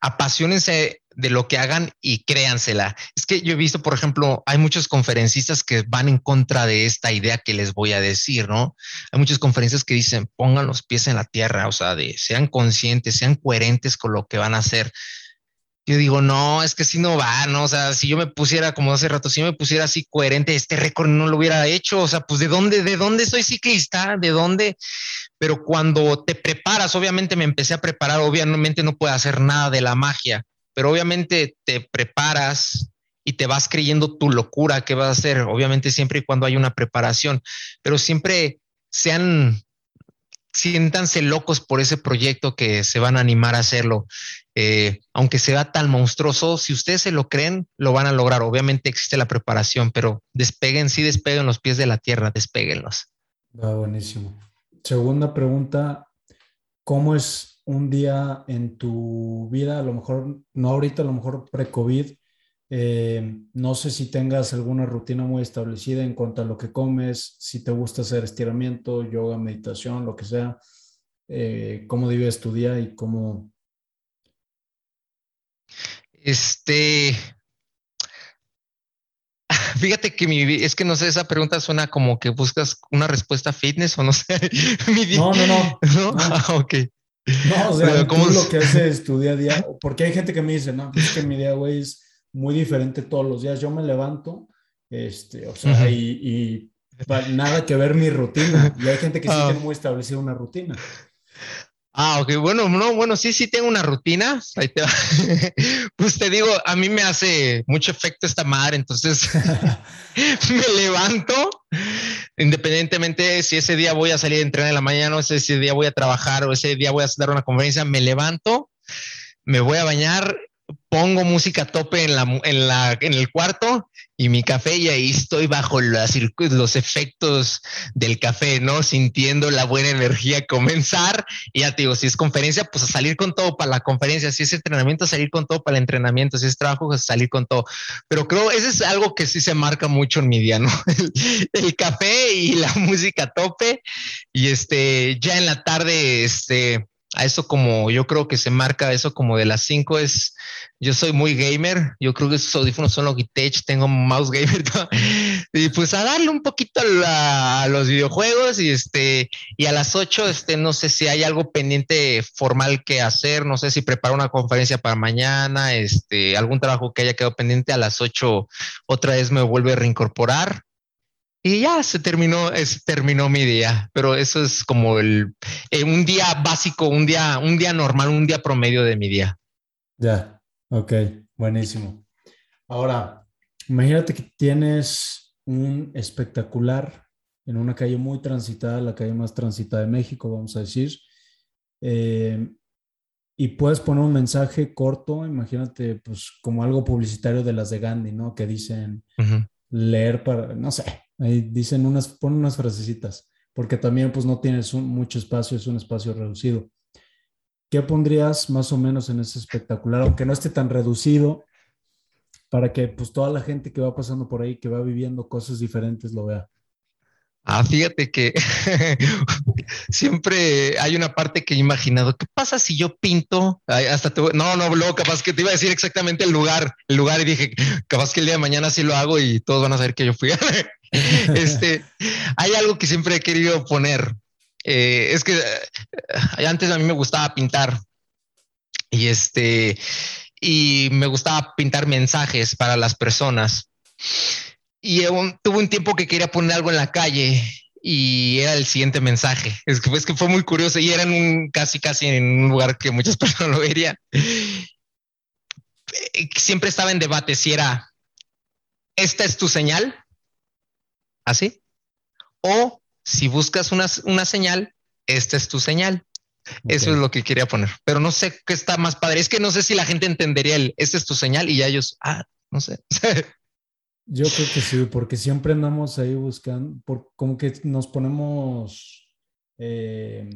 [0.00, 2.96] apasionense de lo que hagan y créansela.
[3.16, 6.86] Es que yo he visto, por ejemplo, hay muchos conferencistas que van en contra de
[6.86, 8.76] esta idea que les voy a decir, ¿no?
[9.12, 12.46] Hay muchas conferencias que dicen, pongan los pies en la tierra, o sea, de sean
[12.46, 14.92] conscientes, sean coherentes con lo que van a hacer.
[15.86, 17.64] Yo digo, no, es que si no va, ¿no?
[17.64, 20.54] O sea, si yo me pusiera, como hace rato, si yo me pusiera así coherente,
[20.54, 22.00] este récord no lo hubiera hecho.
[22.00, 24.76] O sea, pues de dónde, de dónde soy ciclista, de dónde.
[25.38, 29.80] Pero cuando te preparas, obviamente me empecé a preparar, obviamente no puedo hacer nada de
[29.80, 30.44] la magia
[30.74, 32.90] pero obviamente te preparas
[33.24, 36.56] y te vas creyendo tu locura que vas a hacer, obviamente siempre y cuando hay
[36.56, 37.42] una preparación,
[37.82, 38.58] pero siempre
[38.90, 39.62] sean,
[40.52, 44.06] siéntanse locos por ese proyecto que se van a animar a hacerlo.
[44.56, 48.42] Eh, aunque sea tan monstruoso, si ustedes se lo creen, lo van a lograr.
[48.42, 53.06] Obviamente existe la preparación, pero despeguen, sí despeguen los pies de la tierra, despeguenlos.
[53.58, 54.38] Va buenísimo.
[54.82, 56.08] Segunda pregunta,
[56.84, 61.48] ¿cómo es un día en tu vida, a lo mejor, no ahorita, a lo mejor
[61.48, 62.12] pre-COVID,
[62.68, 67.36] eh, no sé si tengas alguna rutina muy establecida en cuanto a lo que comes,
[67.38, 70.58] si te gusta hacer estiramiento, yoga, meditación, lo que sea,
[71.28, 73.52] eh, cómo vives tu día y cómo...
[76.12, 77.14] Este,
[79.78, 83.52] Fíjate que mi, es que no sé, esa pregunta suena como que buscas una respuesta
[83.52, 84.50] fitness o no sé.
[85.16, 85.78] no, no, no.
[85.94, 86.14] ¿No?
[86.18, 86.74] Ah, ok.
[87.48, 90.42] No, o sea, ¿cómo lo que haces tu día a día, porque hay gente que
[90.42, 92.02] me dice, no, pues es que mi día, güey, es
[92.32, 93.60] muy diferente todos los días.
[93.60, 94.48] Yo me levanto,
[94.88, 96.70] este, o sea, y,
[97.30, 98.74] nada que ver mi rutina.
[98.78, 99.46] Y hay gente que sí ah.
[99.46, 100.76] tiene muy establecida una rutina.
[101.92, 104.40] Ah, ok, bueno, no, bueno, sí, sí tengo una rutina.
[104.56, 104.82] Ahí te
[105.96, 109.28] pues te digo, a mí me hace mucho efecto esta madre, entonces
[110.50, 111.50] me levanto,
[112.36, 115.58] independientemente si ese día voy a salir a entrenar en la mañana, o si ese
[115.58, 118.70] día voy a trabajar, o ese día voy a dar una conferencia, me levanto,
[119.44, 120.36] me voy a bañar
[120.88, 123.89] pongo música a tope en, la, en, la, en el cuarto
[124.20, 127.62] y mi café y ahí estoy bajo los, efectos
[127.94, 128.82] del café, ¿no?
[128.82, 131.24] Sintiendo la buena energía comenzar.
[131.54, 134.30] Y ya te digo, si es conferencia, pues a salir con todo para la conferencia.
[134.30, 136.36] Si es entrenamiento, salir con todo para el entrenamiento.
[136.36, 137.64] Si es trabajo, pues salir con todo.
[138.08, 140.68] Pero creo, eso es algo que sí se marca mucho en mi día, ¿no?
[141.54, 143.80] El, café y la música a tope.
[144.34, 148.92] Y este, ya en la tarde, este, a eso como yo creo que se marca
[148.92, 150.34] eso como de las 5 es
[150.82, 154.62] yo soy muy gamer, yo creo que esos audífonos son Logitech, tengo mouse gamer
[155.52, 160.28] y pues a darle un poquito a, los videojuegos y este y a las 8
[160.28, 164.28] este no sé si hay algo pendiente formal que hacer, no sé si preparo una
[164.28, 168.48] conferencia para mañana, este algún trabajo que haya quedado pendiente a las 8
[168.86, 170.62] otra vez me vuelve a reincorporar
[171.42, 175.34] y ya se terminó, es, terminó mi día, pero eso es como el
[175.70, 179.38] eh, un día básico, un día, un día normal, un día promedio de mi día.
[179.98, 180.92] Ya, ok,
[181.36, 182.04] buenísimo.
[182.68, 183.26] Ahora,
[183.68, 187.06] imagínate que tienes un espectacular
[187.46, 190.92] en una calle muy transitada, la calle más transitada de México, vamos a decir,
[191.80, 192.48] eh,
[193.36, 198.12] y puedes poner un mensaje corto, imagínate, pues como algo publicitario de las de Gandhi,
[198.12, 198.34] ¿no?
[198.34, 199.02] Que dicen
[199.70, 200.84] leer para, no sé,
[201.20, 205.76] Ahí dicen unas, pon unas frasecitas, porque también pues no tienes mucho espacio, es un
[205.76, 206.68] espacio reducido.
[207.70, 211.44] ¿Qué pondrías más o menos en ese espectacular, aunque no esté tan reducido,
[212.48, 215.60] para que pues toda la gente que va pasando por ahí, que va viviendo cosas
[215.60, 216.48] diferentes, lo vea?
[217.44, 218.34] Ah, fíjate que
[219.88, 223.62] siempre hay una parte que he imaginado, ¿qué pasa si yo pinto?
[223.66, 227.20] hasta no, no, luego capaz que te iba a decir exactamente el lugar, el lugar
[227.20, 227.52] y dije,
[227.88, 230.06] capaz que el día de mañana sí lo hago y todos van a saber que
[230.06, 230.30] yo fui.
[231.34, 231.84] este,
[232.36, 234.14] hay algo que siempre he querido poner.
[234.64, 237.80] Eh, es que eh, antes a mí me gustaba pintar
[238.90, 239.78] y este,
[240.40, 243.70] y me gustaba pintar mensajes para las personas.
[244.82, 245.04] Y
[245.42, 247.42] tuve un tiempo que quería poner algo en la calle
[247.82, 249.54] y era el siguiente mensaje.
[249.66, 252.48] Es que, es que fue muy curioso y era en un casi, casi en un
[252.48, 253.96] lugar que muchas personas lo verían.
[256.36, 257.92] Siempre estaba en debate si era,
[258.96, 259.94] esta es tu señal
[261.24, 261.62] así.
[262.42, 264.74] O si buscas una, una señal,
[265.06, 266.04] esta es tu señal.
[266.66, 269.20] Eso es lo que quería poner, pero no sé qué está más padre.
[269.20, 271.66] Es que no sé si la gente entendería el, esta es tu señal y ya
[271.66, 272.80] ellos, ah, no sé.
[274.06, 279.08] Yo creo que sí, porque siempre andamos ahí buscando, por, como que nos ponemos...
[279.58, 280.28] Eh,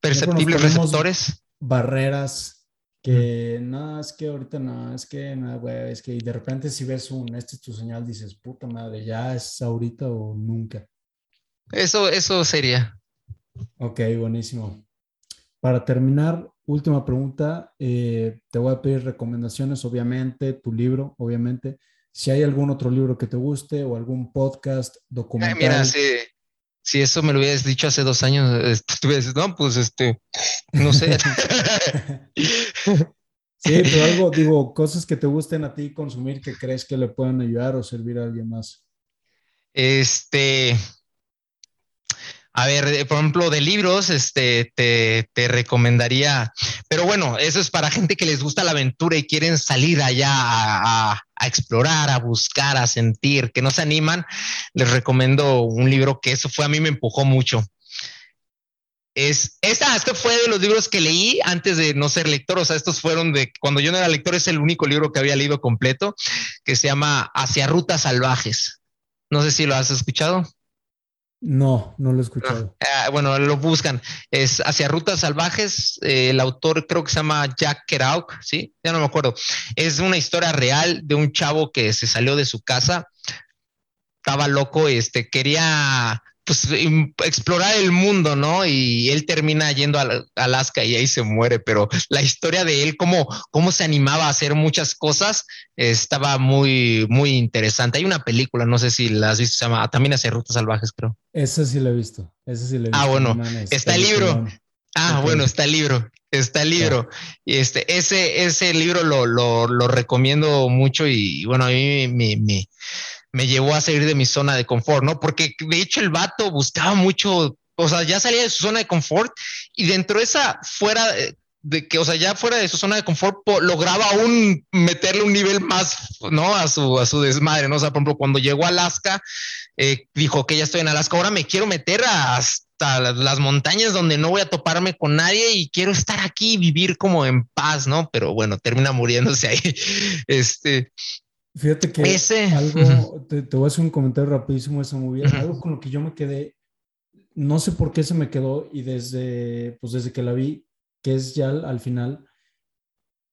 [0.00, 1.44] Perceptibles receptores.
[1.58, 2.59] Barreras
[3.02, 6.68] que no, es que ahorita no, es que no, güey, es que y de repente
[6.70, 10.86] si ves un, este es tu señal, dices, puta madre, ya es ahorita o nunca.
[11.72, 12.98] Eso, eso sería.
[13.78, 14.84] Ok, buenísimo.
[15.60, 21.78] Para terminar, última pregunta, eh, te voy a pedir recomendaciones, obviamente, tu libro, obviamente.
[22.12, 25.58] Si hay algún otro libro que te guste o algún podcast, documental.
[25.58, 25.98] mira, sí,
[26.90, 30.20] si eso me lo hubieras dicho hace dos años, este, tú hubieras no, pues este,
[30.72, 31.16] no sé.
[32.34, 33.04] sí,
[33.62, 37.40] pero algo, digo, cosas que te gusten a ti consumir que crees que le puedan
[37.42, 38.84] ayudar o servir a alguien más.
[39.72, 40.76] Este,
[42.52, 46.52] a ver, eh, por ejemplo, de libros, este, te, recomendaría,
[46.88, 50.30] pero bueno, eso es para gente que les gusta la aventura y quieren salir allá
[50.32, 54.26] a, explorar, a buscar, a sentir, que no se animan.
[54.74, 57.64] Les recomiendo un libro que eso fue a mí me empujó mucho.
[59.14, 62.64] Es, esta, este fue de los libros que leí antes de no ser lector, o
[62.64, 65.36] sea, estos fueron de cuando yo no era lector, es el único libro que había
[65.36, 66.14] leído completo,
[66.64, 68.80] que se llama Hacia Rutas Salvajes.
[69.30, 70.44] No sé si lo has escuchado.
[71.40, 72.76] No, no lo he escuchado.
[72.80, 74.00] Ah, bueno, lo buscan.
[74.30, 75.98] Es Hacia Rutas Salvajes.
[76.02, 78.74] Eh, el autor creo que se llama Jack Kerouac, ¿sí?
[78.84, 79.34] Ya no me acuerdo.
[79.74, 83.08] Es una historia real de un chavo que se salió de su casa.
[84.22, 86.66] Estaba loco, este, quería pues
[87.24, 88.66] explorar el mundo, ¿no?
[88.66, 92.96] Y él termina yendo a Alaska y ahí se muere, pero la historia de él,
[92.96, 95.46] cómo, cómo se animaba a hacer muchas cosas,
[95.76, 97.98] estaba muy, muy interesante.
[97.98, 100.90] Hay una película, no sé si la has visto, se llama También hace Rutas Salvajes,
[100.90, 101.16] creo.
[101.32, 103.30] Esa sí la he visto, esa sí la he ah, visto.
[103.30, 104.46] Ah, bueno, está el libro.
[104.96, 107.08] Ah, bueno, está el libro, está el libro.
[107.44, 112.36] Y este, ese, ese libro lo, lo, lo recomiendo mucho y bueno, a mí me,
[112.38, 112.68] me
[113.32, 115.20] me llevó a salir de mi zona de confort, ¿no?
[115.20, 118.86] Porque de hecho el vato buscaba mucho, o sea, ya salía de su zona de
[118.86, 119.32] confort
[119.74, 121.04] y dentro de esa, fuera
[121.62, 125.32] de que, o sea, ya fuera de su zona de confort, lograba aún meterle un
[125.32, 126.54] nivel más, ¿no?
[126.54, 127.76] A su, a su desmadre, ¿no?
[127.76, 129.20] O sea, por ejemplo, cuando llegó a Alaska,
[129.76, 134.16] eh, dijo que ya estoy en Alaska, ahora me quiero meter hasta las montañas donde
[134.16, 137.86] no voy a toparme con nadie y quiero estar aquí y vivir como en paz,
[137.86, 138.08] ¿no?
[138.10, 139.60] Pero bueno, termina muriéndose ahí.
[140.26, 140.92] Este.
[141.60, 145.72] Fíjate que ese, algo, te, voy a hacer un comentario rapidísimo esa movie, algo con
[145.72, 146.56] lo que yo me quedé,
[147.34, 150.66] no sé por qué se me quedó y desde, pues desde que la vi,
[151.02, 152.24] que es ya al final,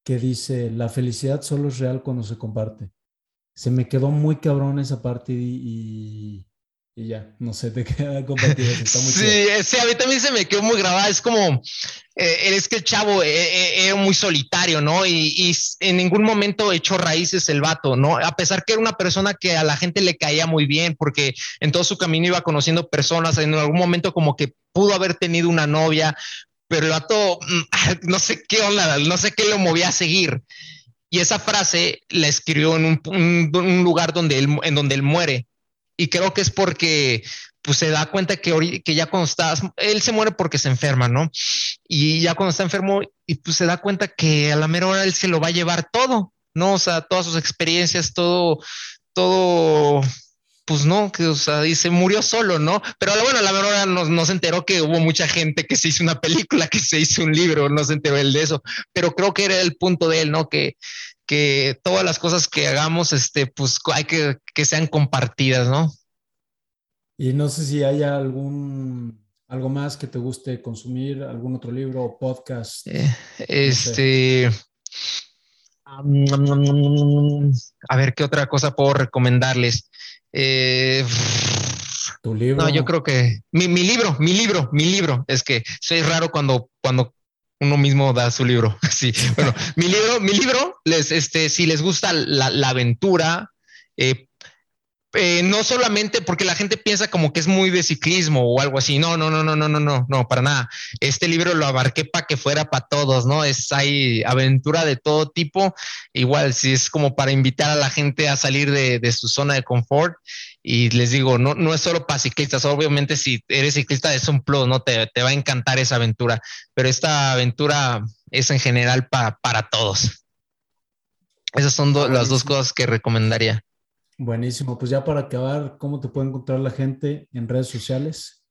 [0.04, 2.92] que dice, la felicidad solo es real cuando se comparte.
[3.56, 6.48] Se me quedó muy cabrón esa parte y, y,
[7.06, 8.72] ya, no sé, te queda compartido.
[8.72, 11.08] Está muy sí, sí, a mí también se me quedó muy grabada.
[11.10, 11.62] Es como,
[12.16, 15.06] eh, es que el chavo eh, eh, era muy solitario, ¿no?
[15.06, 18.18] Y, y, en ningún momento echó raíces el vato, ¿no?
[18.18, 21.36] A pesar que era una persona que a la gente le caía muy bien, porque
[21.60, 25.50] en todo su camino iba conociendo personas, en algún momento como que pudo haber tenido
[25.50, 26.18] una novia,
[26.68, 27.62] pero el vato, mm,
[28.10, 30.42] no sé qué onda, no sé qué lo movía a seguir.
[31.10, 35.47] Y esa frase la escribió en un, lugar donde él, en donde él muere.
[35.98, 37.24] Y creo que es porque
[37.68, 41.10] pues se da cuenta que, que ya cuando está, él se muere porque se enferma,
[41.10, 41.30] ¿no?
[41.86, 45.04] Y ya cuando está enfermo, y pues se da cuenta que a la mera hora
[45.04, 46.74] él se lo va a llevar todo, ¿no?
[46.76, 48.60] O sea, todas sus experiencias, todo,
[49.14, 50.02] todo,
[50.64, 52.82] pues no, que o sea, dice murió solo, ¿no?
[53.00, 56.22] Pero bueno, la verdad nos, nos enteró que hubo mucha gente que se hizo una
[56.22, 59.44] película, que se hizo un libro, no se enteró él de eso, pero creo que
[59.44, 60.48] era el punto de él, ¿no?
[60.48, 60.78] Que,
[61.28, 65.94] que todas las cosas que hagamos, este, pues hay que que sean compartidas, ¿no?
[67.20, 72.04] Y no sé si hay algún algo más que te guste consumir, algún otro libro
[72.04, 72.86] o podcast.
[72.88, 73.16] Eh,
[73.48, 74.52] este.
[75.86, 76.02] a
[77.96, 79.90] ver, ¿qué otra cosa puedo recomendarles?
[80.34, 81.06] Eh,
[82.22, 82.62] ¿Tu libro?
[82.62, 85.24] No, yo creo que mi, libro, mi libro, mi libro.
[85.28, 87.14] Es que soy raro cuando, cuando
[87.60, 88.78] uno mismo da su libro.
[88.90, 93.52] Sí, bueno, mi libro, mi libro, les, este, si les gusta la, la aventura,
[93.96, 94.27] eh,
[95.20, 98.78] eh, no solamente porque la gente piensa como que es muy de ciclismo o algo
[98.78, 99.00] así.
[99.00, 100.70] No, no, no, no, no, no, no, no, para nada.
[101.00, 103.44] Este libro lo abarqué para que fuera para todos, ¿no?
[103.44, 105.74] Es hay aventura de todo tipo.
[106.14, 109.64] Igual, si es como para invitar a la gente a salir de, su zona de
[109.64, 110.14] confort.
[110.62, 112.66] Y les digo, no, no es solo para ciclistas.
[112.66, 114.82] Obviamente, si eres ciclista es un plus, ¿no?
[114.84, 116.42] Te, va a encantar esa aventura.
[116.76, 120.26] Pero esta aventura es en general para todos.
[121.54, 123.64] Esas son las dos cosas que recomendaría.
[124.20, 128.44] Buenísimo, pues ya para acabar, ¿cómo te puede encontrar la gente en redes sociales?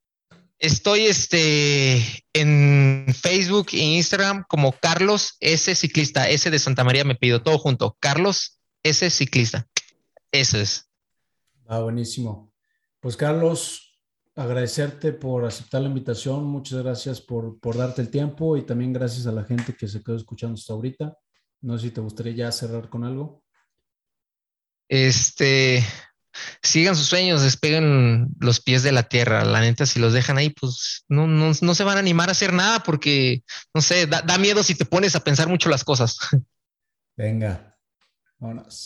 [0.59, 2.01] Estoy este,
[2.33, 5.75] en Facebook e Instagram como Carlos S.
[5.75, 9.11] Ciclista, S de Santa María me pido todo junto, Carlos S.
[9.11, 9.67] Ciclista.
[10.31, 10.89] Ese es.
[11.67, 12.53] Ah, buenísimo.
[13.01, 14.01] Pues Carlos,
[14.37, 19.27] agradecerte por aceptar la invitación, muchas gracias por, por darte el tiempo y también gracias
[19.27, 21.19] a la gente que se quedó escuchando hasta ahorita.
[21.63, 23.43] No sé si te gustaría ya cerrar con algo.
[24.89, 25.85] Este,
[26.63, 29.45] sigan sus sueños, despeguen los pies de la tierra.
[29.45, 32.33] La neta, si los dejan ahí, pues no, no, no se van a animar a
[32.33, 33.43] hacer nada porque,
[33.75, 36.19] no sé, da, da miedo si te pones a pensar mucho las cosas.
[37.17, 37.79] Venga,
[38.39, 38.85] vámonos.